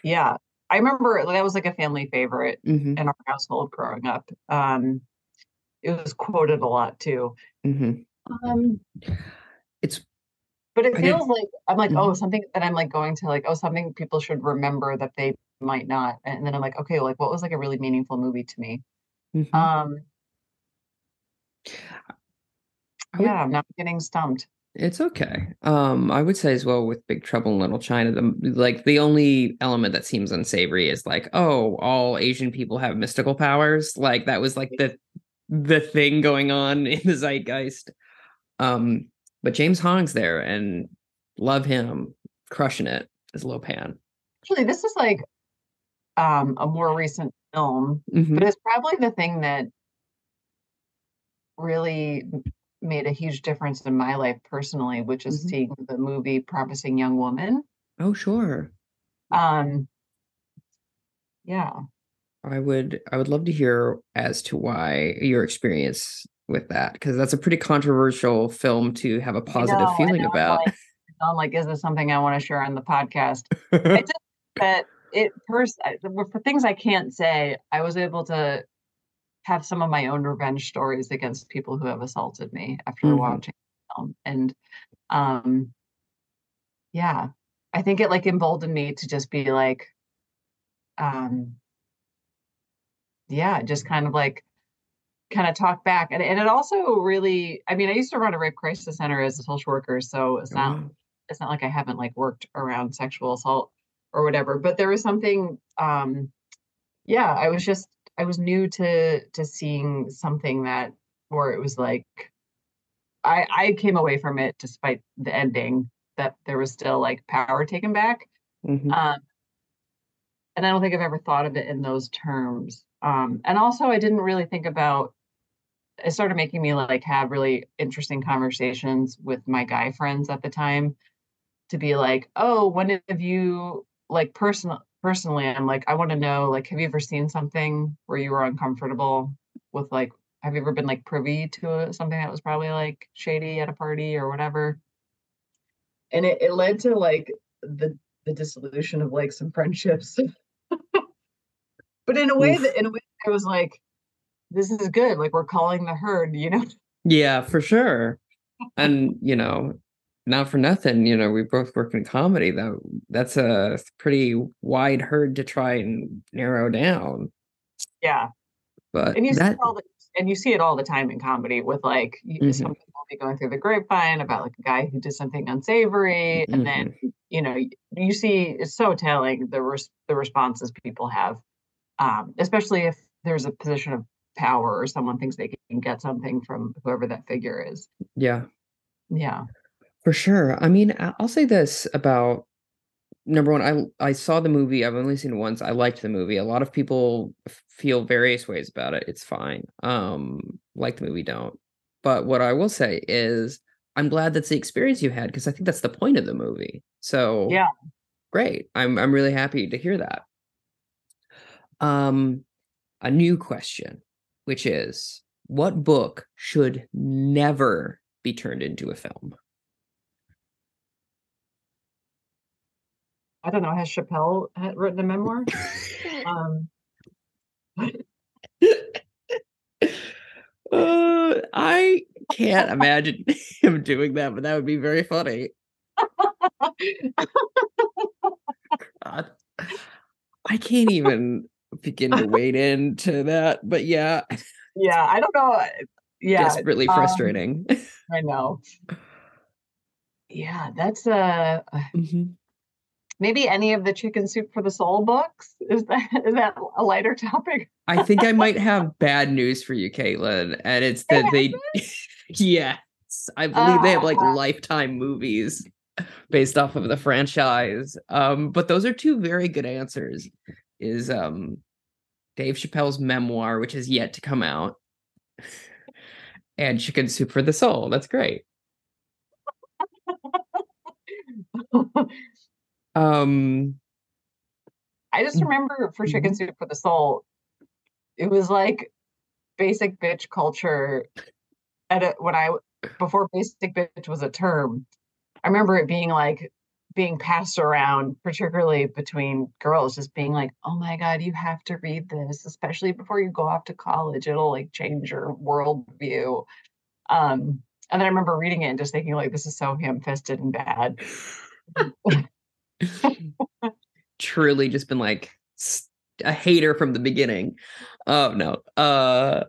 yeah. 0.02 0.36
I 0.70 0.76
remember 0.78 1.24
that 1.26 1.44
was 1.44 1.54
like 1.54 1.66
a 1.66 1.74
family 1.74 2.08
favorite 2.12 2.60
hmm 2.64 2.94
in 2.96 3.08
our 3.08 3.16
household 3.26 3.70
growing 3.70 4.06
up. 4.06 4.28
Um, 4.48 5.00
it 5.82 5.92
was 5.92 6.14
quoted 6.14 6.60
a 6.60 6.68
lot 6.68 7.00
too. 7.00 7.34
hmm 7.64 8.04
Um, 8.44 8.80
It's 9.82 10.00
but 10.74 10.86
it 10.86 10.96
feels 10.98 11.26
like 11.28 11.48
I'm 11.68 11.76
like, 11.76 11.90
Mhm. 11.92 11.98
oh, 11.98 12.14
something 12.14 12.44
that 12.54 12.62
I'm 12.62 12.74
like 12.74 12.90
going 12.90 13.16
to 13.16 13.26
like, 13.26 13.44
oh, 13.48 13.54
something 13.54 13.94
people 13.94 14.20
should 14.20 14.44
remember 14.44 14.96
that 14.96 15.12
they 15.16 15.34
might 15.60 15.88
not. 15.88 16.18
And 16.24 16.46
then 16.46 16.54
I'm 16.54 16.60
like, 16.60 16.78
okay, 16.80 17.00
like 17.00 17.18
what 17.20 17.30
was 17.30 17.42
like 17.42 17.52
a 17.52 17.58
really 17.58 17.78
meaningful 17.78 18.16
movie 18.18 18.44
to 18.44 18.60
me? 18.60 18.82
mhm. 19.34 19.50
Um, 19.52 20.04
yeah, 23.18 23.42
I'm 23.42 23.50
not 23.50 23.66
getting 23.76 24.00
stumped. 24.00 24.46
It's 24.74 25.00
okay. 25.00 25.48
Um, 25.62 26.10
I 26.10 26.22
would 26.22 26.36
say 26.36 26.52
as 26.52 26.64
well 26.64 26.86
with 26.86 27.04
Big 27.08 27.24
Trouble 27.24 27.52
in 27.52 27.58
Little 27.58 27.78
China, 27.78 28.12
the 28.12 28.34
like 28.54 28.84
the 28.84 28.98
only 29.00 29.56
element 29.60 29.92
that 29.94 30.04
seems 30.06 30.30
unsavory 30.30 30.88
is 30.88 31.04
like, 31.06 31.28
oh, 31.32 31.76
all 31.76 32.16
Asian 32.18 32.52
people 32.52 32.78
have 32.78 32.96
mystical 32.96 33.34
powers. 33.34 33.96
Like 33.96 34.26
that 34.26 34.40
was 34.40 34.56
like 34.56 34.70
the 34.78 34.96
the 35.48 35.80
thing 35.80 36.20
going 36.20 36.50
on 36.52 36.86
in 36.86 37.00
the 37.04 37.14
zeitgeist. 37.16 37.90
Um, 38.60 39.06
but 39.42 39.54
James 39.54 39.80
Hong's 39.80 40.12
there 40.12 40.40
and 40.40 40.88
love 41.38 41.64
him, 41.64 42.14
crushing 42.50 42.86
it 42.86 43.08
as 43.34 43.44
Lo 43.44 43.58
Pan. 43.58 43.98
Actually, 44.44 44.64
this 44.64 44.84
is 44.84 44.92
like 44.96 45.20
um 46.16 46.54
a 46.58 46.66
more 46.66 46.94
recent 46.94 47.32
film, 47.54 48.02
Mhm. 48.14 48.34
but 48.34 48.42
it's 48.44 48.56
probably 48.62 48.94
the 49.00 49.10
thing 49.12 49.40
that 49.40 49.66
really 51.56 52.24
made 52.80 53.06
a 53.06 53.10
huge 53.12 53.42
difference 53.42 53.80
in 53.82 53.96
my 53.96 54.14
life 54.16 54.38
personally, 54.50 55.02
which 55.02 55.26
is 55.26 55.44
Mhm. 55.44 55.48
seeing 55.50 55.70
the 55.88 55.98
movie 55.98 56.40
Promising 56.40 56.98
Young 56.98 57.16
Woman. 57.16 57.62
Oh, 57.98 58.12
sure. 58.12 58.72
Um, 59.30 59.88
yeah. 61.44 61.72
I 62.44 62.58
would 62.60 63.00
I 63.10 63.16
would 63.16 63.28
love 63.28 63.44
to 63.46 63.52
hear 63.52 63.98
as 64.14 64.42
to 64.42 64.56
why 64.56 65.16
your 65.20 65.42
experience 65.42 66.24
with 66.46 66.68
that 66.68 66.92
because 66.94 67.16
that's 67.16 67.32
a 67.32 67.38
pretty 67.38 67.56
controversial 67.58 68.48
film 68.48 68.94
to 68.94 69.20
have 69.20 69.34
a 69.34 69.42
positive 69.42 69.80
know, 69.88 69.94
feeling 69.96 70.22
know, 70.22 70.28
about. 70.28 70.60
like- 70.64 70.74
I'm 71.20 71.34
like, 71.34 71.52
is 71.52 71.66
this 71.66 71.80
something 71.80 72.12
I 72.12 72.20
want 72.20 72.40
to 72.40 72.46
share 72.46 72.62
on 72.62 72.76
the 72.76 72.80
podcast? 72.80 73.42
I 73.72 74.00
just 74.02 74.12
that 74.60 74.86
it 75.12 75.32
first 75.48 75.80
for 76.30 76.40
things 76.40 76.64
I 76.64 76.74
can't 76.74 77.12
say, 77.12 77.56
I 77.72 77.82
was 77.82 77.96
able 77.96 78.24
to 78.26 78.64
have 79.48 79.64
some 79.64 79.80
of 79.80 79.88
my 79.88 80.08
own 80.08 80.24
revenge 80.24 80.68
stories 80.68 81.10
against 81.10 81.48
people 81.48 81.78
who 81.78 81.86
have 81.86 82.02
assaulted 82.02 82.52
me 82.52 82.78
after 82.86 83.06
Mhm. 83.06 83.18
watching 83.18 83.54
the 83.54 83.94
film. 83.96 84.16
And 84.26 84.54
um 85.08 85.74
yeah, 86.92 87.28
I 87.72 87.80
think 87.82 88.00
it 88.00 88.10
like 88.10 88.26
emboldened 88.26 88.74
me 88.74 88.92
to 88.92 89.08
just 89.08 89.30
be 89.30 89.50
like 89.50 89.86
um 90.98 91.56
yeah, 93.28 93.62
just 93.62 93.86
kind 93.86 94.06
of 94.06 94.12
like 94.12 94.44
kind 95.30 95.48
of 95.48 95.54
talk 95.54 95.84
back. 95.84 96.08
And, 96.10 96.22
and 96.22 96.38
it 96.38 96.46
also 96.46 96.96
really 97.00 97.62
I 97.66 97.74
mean, 97.74 97.88
I 97.88 97.92
used 97.92 98.12
to 98.12 98.18
run 98.18 98.34
a 98.34 98.38
rape 98.38 98.54
crisis 98.54 98.98
center 98.98 99.20
as 99.22 99.38
a 99.38 99.42
social 99.42 99.72
worker, 99.72 100.00
so 100.02 100.38
it's 100.38 100.52
not 100.52 100.76
Wow. 100.76 100.90
it's 101.30 101.40
not 101.40 101.48
like 101.48 101.62
I 101.62 101.68
haven't 101.68 101.96
like 101.96 102.14
worked 102.16 102.46
around 102.54 102.94
sexual 102.94 103.32
assault 103.32 103.70
or 104.12 104.24
whatever, 104.24 104.58
but 104.58 104.76
there 104.76 104.88
was 104.88 105.00
something 105.00 105.58
um 105.78 106.30
yeah, 107.06 107.32
I 107.34 107.48
was 107.48 107.64
just 107.64 107.88
I 108.18 108.24
was 108.24 108.38
new 108.38 108.68
to 108.68 109.24
to 109.24 109.44
seeing 109.44 110.10
something 110.10 110.64
that 110.64 110.92
where 111.28 111.52
it 111.52 111.60
was 111.60 111.78
like 111.78 112.06
I 113.24 113.46
I 113.50 113.72
came 113.74 113.96
away 113.96 114.18
from 114.18 114.38
it 114.38 114.56
despite 114.58 115.02
the 115.16 115.34
ending 115.34 115.90
that 116.16 116.36
there 116.46 116.58
was 116.58 116.72
still 116.72 117.00
like 117.00 117.26
power 117.28 117.64
taken 117.64 117.92
back. 117.92 118.28
Mhm. 118.66 118.92
Um 118.92 119.20
and 120.56 120.66
I 120.66 120.70
don't 120.70 120.80
think 120.80 120.94
I've 120.94 121.00
ever 121.00 121.18
thought 121.18 121.46
of 121.46 121.56
it 121.56 121.66
in 121.66 121.82
those 121.82 122.08
terms. 122.08 122.84
Um 123.02 123.40
and 123.44 123.58
also 123.58 123.86
I 123.86 123.98
didn't 123.98 124.20
really 124.20 124.46
think 124.46 124.66
about 124.66 125.14
it 126.04 126.12
started 126.12 126.36
making 126.36 126.62
me 126.62 126.74
like 126.74 127.04
have 127.04 127.30
really 127.30 127.66
interesting 127.78 128.22
conversations 128.22 129.18
with 129.22 129.46
my 129.48 129.64
guy 129.64 129.92
friends 129.92 130.30
at 130.30 130.42
the 130.42 130.50
time 130.50 130.96
to 131.70 131.78
be 131.78 131.96
like, 131.96 132.30
oh, 132.36 132.68
when 132.68 133.00
have 133.08 133.20
you 133.20 133.86
like 134.10 134.34
personal 134.34 134.82
personally, 135.02 135.46
I'm 135.46 135.66
like, 135.66 135.84
I 135.86 135.94
want 135.94 136.10
to 136.10 136.16
know, 136.16 136.50
like, 136.50 136.68
have 136.68 136.78
you 136.78 136.86
ever 136.86 137.00
seen 137.00 137.28
something 137.28 137.96
where 138.06 138.18
you 138.18 138.30
were 138.30 138.44
uncomfortable 138.44 139.32
with 139.72 139.90
like, 139.92 140.12
have 140.42 140.54
you 140.54 140.60
ever 140.60 140.72
been 140.72 140.86
like 140.86 141.04
privy 141.04 141.48
to 141.48 141.92
something 141.92 142.18
that 142.18 142.30
was 142.30 142.40
probably 142.40 142.70
like 142.70 143.08
shady 143.14 143.60
at 143.60 143.68
a 143.68 143.72
party 143.72 144.16
or 144.16 144.28
whatever? 144.28 144.78
And 146.12 146.24
it, 146.24 146.40
it 146.40 146.52
led 146.52 146.80
to 146.80 146.94
like 146.94 147.30
the 147.62 147.98
the 148.24 148.34
dissolution 148.34 149.02
of 149.02 149.12
like 149.12 149.32
some 149.32 149.50
friendships. 149.50 150.18
but 152.06 152.18
in 152.18 152.30
a 152.30 152.38
way 152.38 152.54
Oof. 152.54 152.62
that 152.62 152.78
in 152.78 152.86
a 152.86 152.90
way 152.90 153.00
I 153.26 153.30
was 153.30 153.44
like, 153.44 153.80
this 154.50 154.70
is 154.70 154.88
good. 154.88 155.18
Like 155.18 155.32
we're 155.32 155.44
calling 155.44 155.84
the 155.84 155.94
herd, 155.94 156.36
you 156.36 156.50
know? 156.50 156.64
Yeah, 157.04 157.40
for 157.42 157.60
sure. 157.60 158.18
And 158.76 159.16
you 159.20 159.36
know, 159.36 159.74
not 160.28 160.48
for 160.48 160.58
nothing, 160.58 161.06
you 161.06 161.16
know, 161.16 161.30
we 161.30 161.42
both 161.42 161.74
work 161.74 161.94
in 161.94 162.04
comedy. 162.04 162.50
That 162.50 162.78
that's 163.08 163.36
a 163.36 163.78
pretty 163.98 164.34
wide 164.62 165.00
herd 165.00 165.36
to 165.36 165.44
try 165.44 165.74
and 165.74 166.22
narrow 166.32 166.68
down. 166.70 167.32
Yeah. 168.02 168.28
But 168.92 169.16
and 169.16 169.26
you 169.26 169.32
see 169.32 169.38
that 169.40 169.52
it 169.52 169.58
all 169.62 169.74
the, 169.74 169.82
and 170.18 170.28
you 170.28 170.34
see 170.36 170.52
it 170.52 170.60
all 170.60 170.76
the 170.76 170.82
time 170.82 171.10
in 171.10 171.18
comedy 171.18 171.60
with 171.60 171.80
like 171.84 172.18
you, 172.24 172.40
Mhm. 172.40 172.54
some 172.54 172.74
people 172.74 172.92
will 172.94 173.04
be 173.10 173.16
going 173.16 173.36
through 173.38 173.50
the 173.50 173.58
grapevine 173.58 174.20
about 174.20 174.42
like 174.42 174.54
a 174.58 174.62
guy 174.62 174.86
who 174.86 175.00
did 175.00 175.12
something 175.12 175.48
unsavory 175.48 176.44
and 176.48 176.66
then 176.66 176.88
Mm-hmm. 176.88 177.08
you 177.30 177.42
know 177.42 177.56
you 177.96 178.12
see 178.12 178.42
it's 178.58 178.74
so 178.74 178.94
telling 178.94 179.48
the 179.48 179.60
res- 179.62 179.90
the 180.08 180.14
responses 180.16 180.72
people 180.82 181.08
have 181.08 181.36
um 181.98 182.34
especially 182.38 182.82
if 182.82 182.96
there's 183.24 183.44
a 183.44 183.52
position 183.52 183.92
of 183.92 184.04
power 184.36 184.78
or 184.80 184.86
someone 184.86 185.18
thinks 185.18 185.36
they 185.36 185.48
can 185.70 185.80
get 185.80 186.00
something 186.00 186.40
from 186.40 186.74
whoever 186.84 187.06
that 187.06 187.26
figure 187.26 187.60
is 187.70 187.88
yeah, 188.16 188.42
yeah 189.10 189.42
for 190.08 190.12
sure. 190.14 190.64
I 190.64 190.70
mean, 190.70 190.94
I'll 190.98 191.28
say 191.28 191.44
this 191.44 191.86
about 191.92 192.46
number 193.26 193.52
one, 193.52 193.60
I 193.60 194.06
I 194.08 194.12
saw 194.12 194.40
the 194.40 194.48
movie. 194.48 194.82
I've 194.82 194.94
only 194.94 195.18
seen 195.18 195.34
it 195.34 195.36
once. 195.36 195.60
I 195.60 195.72
liked 195.72 196.00
the 196.00 196.08
movie. 196.08 196.38
A 196.38 196.44
lot 196.44 196.62
of 196.62 196.72
people 196.72 197.34
feel 197.68 198.04
various 198.04 198.48
ways 198.48 198.70
about 198.70 198.94
it. 198.94 199.04
It's 199.06 199.22
fine. 199.22 199.64
Um, 199.82 200.58
like 200.74 200.96
the 200.96 201.04
movie, 201.04 201.22
don't. 201.22 201.60
But 202.02 202.24
what 202.24 202.40
I 202.40 202.54
will 202.54 202.70
say 202.70 203.04
is, 203.06 203.60
I'm 203.96 204.08
glad 204.08 204.32
that's 204.32 204.48
the 204.48 204.56
experience 204.56 205.02
you 205.02 205.10
had 205.10 205.26
because 205.26 205.46
I 205.46 205.50
think 205.52 205.66
that's 205.66 205.82
the 205.82 205.90
point 205.90 206.16
of 206.16 206.24
the 206.24 206.32
movie. 206.32 206.82
So 207.00 207.48
Yeah. 207.50 207.68
great. 208.32 208.70
I'm 208.74 208.98
I'm 208.98 209.12
really 209.12 209.34
happy 209.34 209.68
to 209.68 209.76
hear 209.76 209.98
that. 209.98 210.22
Um, 211.80 212.46
a 213.02 213.10
new 213.10 213.36
question, 213.36 214.00
which 214.46 214.64
is, 214.64 215.20
what 215.48 215.84
book 215.84 216.24
should 216.34 216.88
never 216.94 218.00
be 218.22 218.32
turned 218.32 218.62
into 218.62 218.88
a 218.88 218.94
film? 218.94 219.34
I 223.48 223.50
don't 223.50 223.62
know 223.62 223.74
has 223.74 223.88
chappelle 223.88 224.48
had 224.54 224.76
written 224.76 225.00
a 225.00 225.02
memoir 225.02 225.44
um 226.26 226.68
Uh, 230.70 231.40
I 231.54 232.02
can't 232.30 232.70
imagine 232.70 233.24
him 233.62 233.82
doing 233.82 234.12
that, 234.14 234.34
but 234.34 234.42
that 234.42 234.54
would 234.54 234.66
be 234.66 234.76
very 234.76 235.02
funny. 235.02 235.48
God. 239.02 239.30
I 240.46 240.58
can't 240.58 240.90
even 240.90 241.48
begin 241.80 242.16
to 242.16 242.26
wade 242.26 242.54
into 242.54 243.22
that, 243.22 243.60
but 243.66 243.86
yeah, 243.86 244.24
yeah 244.78 245.04
i 245.04 245.20
don't 245.20 245.34
know 245.34 245.60
yeah 246.20 246.44
desperately 246.44 246.86
um, 246.88 246.94
frustrating. 246.94 247.66
i 248.12 248.20
know 248.20 248.60
yeah 250.28 250.70
that's 250.76 251.06
uh 251.06 251.60
Mhm. 251.94 252.34
Maybe 253.20 253.48
any 253.48 253.72
of 253.72 253.84
the 253.84 253.92
chicken 253.92 254.26
soup 254.28 254.52
for 254.52 254.62
the 254.62 254.70
soul 254.70 255.04
books 255.04 255.54
is 255.70 255.84
that 255.84 256.08
is 256.26 256.34
that 256.34 256.54
a 256.76 256.82
lighter 256.82 257.14
topic 257.14 257.70
I 257.86 258.02
think 258.02 258.22
I 258.22 258.32
might 258.32 258.58
have 258.58 258.98
bad 258.98 259.32
news 259.32 259.62
for 259.62 259.72
you, 259.72 259.90
Caitlin, 259.90 260.60
and 260.62 260.84
it's 260.84 261.04
that 261.04 261.24
they, 261.32 261.54
yes, 262.28 262.78
I 263.34 263.46
believe 263.46 263.80
they 263.80 263.92
have 263.92 264.02
like 264.04 264.18
Ah. 264.20 264.34
lifetime 264.34 264.98
movies 264.98 265.66
based 266.28 266.58
off 266.58 266.76
of 266.76 266.86
the 266.88 266.98
franchise. 266.98 267.96
Um, 268.10 268.50
but 268.50 268.68
those 268.68 268.84
are 268.84 268.92
two 268.92 269.18
very 269.20 269.48
good 269.48 269.64
answers. 269.64 270.28
Is 270.78 271.08
um, 271.08 271.56
Dave 272.36 272.56
Chappelle's 272.56 272.98
memoir, 272.98 273.58
which 273.58 273.74
is 273.74 273.88
yet 273.88 274.12
to 274.12 274.20
come 274.20 274.42
out, 274.42 274.74
and 276.58 276.78
Chicken 276.78 277.08
Soup 277.08 277.32
for 277.32 277.40
the 277.40 277.54
Soul. 277.54 277.88
That's 277.88 278.06
great. 278.06 278.42
Um, 282.94 283.76
I 285.12 285.24
just 285.24 285.42
remember 285.42 285.92
for 285.96 286.06
Chicken 286.06 286.34
Soup 286.34 286.54
for 286.58 286.66
the 286.66 286.74
Soul, 286.74 287.24
it 288.16 288.30
was 288.30 288.50
like 288.50 288.92
basic 289.56 289.98
bitch 290.00 290.28
culture 290.28 291.06
at 291.90 292.02
a, 292.02 292.14
when 292.18 292.34
I 292.34 292.50
before 292.98 293.28
basic 293.32 293.74
bitch 293.74 294.08
was 294.08 294.22
a 294.22 294.30
term. 294.30 294.86
I 295.42 295.48
remember 295.48 295.76
it 295.76 295.86
being 295.86 296.10
like 296.10 296.52
being 296.94 297.18
passed 297.18 297.58
around, 297.58 298.16
particularly 298.24 298.86
between 298.86 299.52
girls, 299.60 299.94
just 299.94 300.14
being 300.14 300.32
like, 300.32 300.50
"Oh 300.64 300.76
my 300.76 300.96
god, 300.96 301.22
you 301.22 301.32
have 301.32 301.62
to 301.64 301.76
read 301.82 302.08
this, 302.08 302.44
especially 302.44 302.92
before 302.92 303.20
you 303.20 303.30
go 303.30 303.48
off 303.48 303.64
to 303.64 303.74
college. 303.74 304.26
It'll 304.26 304.50
like 304.50 304.72
change 304.72 305.10
your 305.10 305.34
worldview." 305.34 306.44
Um, 307.10 307.62
and 307.90 308.00
then 308.00 308.02
I 308.02 308.08
remember 308.08 308.36
reading 308.36 308.62
it 308.62 308.68
and 308.68 308.78
just 308.78 308.92
thinking, 308.92 309.14
like, 309.14 309.32
this 309.32 309.46
is 309.46 309.56
so 309.56 309.76
ham-fisted 309.80 310.40
and 310.40 310.52
bad. 310.52 311.00
Truly, 314.38 314.68
just 314.68 314.88
been 314.88 315.00
like 315.00 315.32
a 316.24 316.30
hater 316.30 316.72
from 316.72 316.92
the 316.92 317.00
beginning. 317.00 317.58
Oh 318.06 318.30
no, 318.30 318.58
uh, 318.76 319.46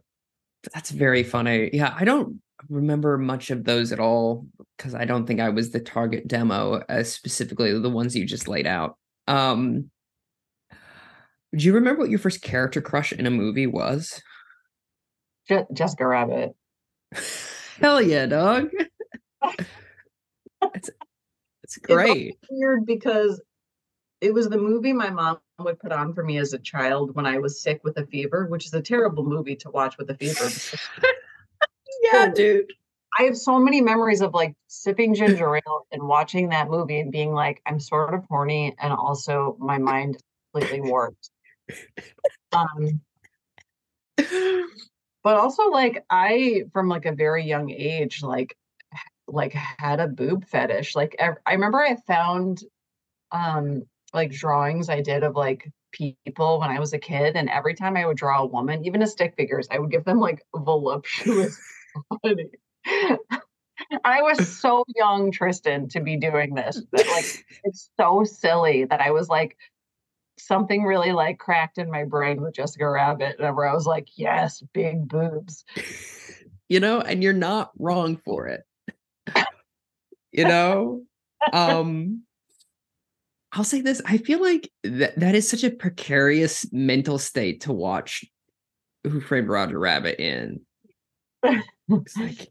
that's 0.74 0.90
very 0.90 1.22
funny. 1.22 1.70
Yeah, 1.72 1.96
I 1.96 2.06
don't 2.06 2.42
remember 2.70 3.16
much 3.20 3.52
of 3.52 3.66
those 3.66 3.92
at 3.92 4.00
all 4.00 4.48
because 4.76 4.96
I 4.96 5.06
don't 5.06 5.28
think 5.28 5.42
I 5.42 5.50
was 5.50 5.70
the 5.70 5.80
target 5.80 6.28
demo, 6.28 6.82
as 6.90 7.14
specifically 7.14 7.72
the 7.78 7.88
ones 7.88 8.16
you 8.16 8.26
just 8.26 8.48
laid 8.48 8.66
out. 8.66 8.98
Um, 9.28 9.92
do 11.56 11.64
you 11.64 11.74
remember 11.74 12.00
what 12.00 12.10
your 12.10 12.18
first 12.18 12.42
character 12.42 12.82
crush 12.82 13.14
in 13.14 13.28
a 13.28 13.30
movie 13.30 13.68
was? 13.68 14.24
Je- 15.48 15.68
Jessica 15.72 16.08
Rabbit. 16.08 16.56
Hell 17.80 18.02
yeah, 18.02 18.26
dog. 18.26 18.72
it's, 20.74 20.90
it's 21.62 21.78
great. 21.78 22.40
It's 22.42 22.50
weird 22.50 22.88
because 22.88 23.40
it 24.22 24.34
was 24.34 24.50
the 24.50 24.58
movie 24.58 24.94
my 24.94 25.10
mom 25.10 25.40
would 25.60 25.80
put 25.80 25.92
on 25.92 26.14
for 26.14 26.24
me 26.24 26.38
as 26.38 26.54
a 26.54 26.60
child 26.60 27.16
when 27.16 27.26
I 27.26 27.38
was 27.38 27.62
sick 27.62 27.82
with 27.84 27.98
a 27.98 28.06
fever, 28.08 28.46
which 28.48 28.66
is 28.66 28.74
a 28.74 28.82
terrible 28.82 29.24
movie 29.24 29.56
to 29.58 29.70
watch 29.70 29.98
with 29.98 30.10
a 30.10 30.16
fever. 30.16 30.50
yeah, 32.14 32.30
dude. 32.30 32.72
I 33.18 33.24
have 33.24 33.38
so 33.38 33.60
many 33.60 33.82
memories 33.82 34.22
of 34.22 34.34
like 34.34 34.54
sipping 34.68 35.16
ginger 35.16 35.56
ale 35.56 35.88
and 35.92 36.08
watching 36.08 36.50
that 36.50 36.70
movie 36.70 37.00
and 37.00 37.12
being 37.12 37.34
like, 37.34 37.62
I'm 37.66 37.80
sort 37.80 38.14
of 38.14 38.24
horny 38.30 38.76
and 38.80 38.94
also 38.94 39.58
my 39.60 39.78
mind 39.78 40.18
completely 40.54 40.82
warped. 40.82 41.30
Um, 42.52 43.02
but 45.24 45.36
also 45.36 45.70
like 45.70 46.04
I 46.10 46.64
from 46.72 46.88
like 46.88 47.06
a 47.06 47.14
very 47.14 47.46
young 47.46 47.70
age 47.70 48.22
like 48.24 48.56
like 49.28 49.54
had 49.54 50.00
a 50.00 50.08
boob 50.08 50.46
fetish. 50.46 50.96
Like 50.96 51.16
I 51.20 51.54
remember 51.54 51.80
I 51.80 51.96
found 52.08 52.64
um 53.32 53.84
like 54.14 54.32
drawings 54.32 54.90
I 54.90 55.02
did 55.02 55.24
of 55.24 55.36
like 55.36 55.72
people 55.92 56.60
when 56.60 56.70
I 56.70 56.80
was 56.80 56.94
a 56.94 57.00
kid, 57.00 57.36
and 57.36 57.50
every 57.50 57.74
time 57.74 57.98
I 57.98 58.06
would 58.06 58.18
draw 58.18 58.42
a 58.42 58.46
woman, 58.46 58.86
even 58.86 59.02
as 59.02 59.12
stick 59.12 59.36
figures, 59.36 59.68
I 59.72 59.80
would 59.80 59.92
give 59.92 60.06
them 60.06 60.20
like 60.20 60.44
voluptuous 60.56 61.60
body. 62.24 62.50
I 64.04 64.22
was 64.22 64.48
so 64.60 64.84
young, 64.96 65.32
Tristan, 65.32 65.88
to 65.90 66.00
be 66.00 66.18
doing 66.18 66.56
this. 66.56 66.82
That 66.92 67.08
like 67.08 67.46
it's 67.64 67.90
so 67.98 68.24
silly 68.24 68.86
that 68.86 69.02
I 69.02 69.12
was 69.12 69.30
like 69.30 69.58
something 70.38 70.84
really 70.84 71.12
like 71.12 71.38
cracked 71.38 71.78
in 71.78 71.90
my 71.92 72.04
brain 72.04 72.42
with 72.42 72.56
Jessica 72.56 72.90
Rabbit, 72.90 73.38
and 73.40 73.56
where 73.56 73.68
I 73.68 73.74
was 73.74 73.86
like, 73.86 74.08
yes, 74.16 74.64
big 74.74 75.08
boobs. 75.08 75.66
You 76.68 76.80
know, 76.80 77.02
and 77.02 77.24
you're 77.24 77.34
not 77.34 77.72
wrong 77.80 78.18
for 78.18 78.48
it. 78.48 78.64
you 80.32 80.46
know? 80.46 81.04
Um 81.54 82.24
I'll 83.52 83.64
say 83.64 83.82
this. 83.82 84.02
I 84.06 84.18
feel 84.18 84.42
like 84.42 84.72
that 84.84 85.20
that 85.20 85.36
is 85.36 85.50
such 85.50 85.64
a 85.64 85.72
precarious 85.72 86.72
mental 86.72 87.18
state 87.18 87.62
to 87.62 87.74
watch 87.74 88.24
Who 89.06 89.22
Framed 89.22 89.50
Roger 89.50 89.80
Rabbit 89.80 90.20
in. 90.20 90.62
it's 91.44 92.18
like 92.18 92.50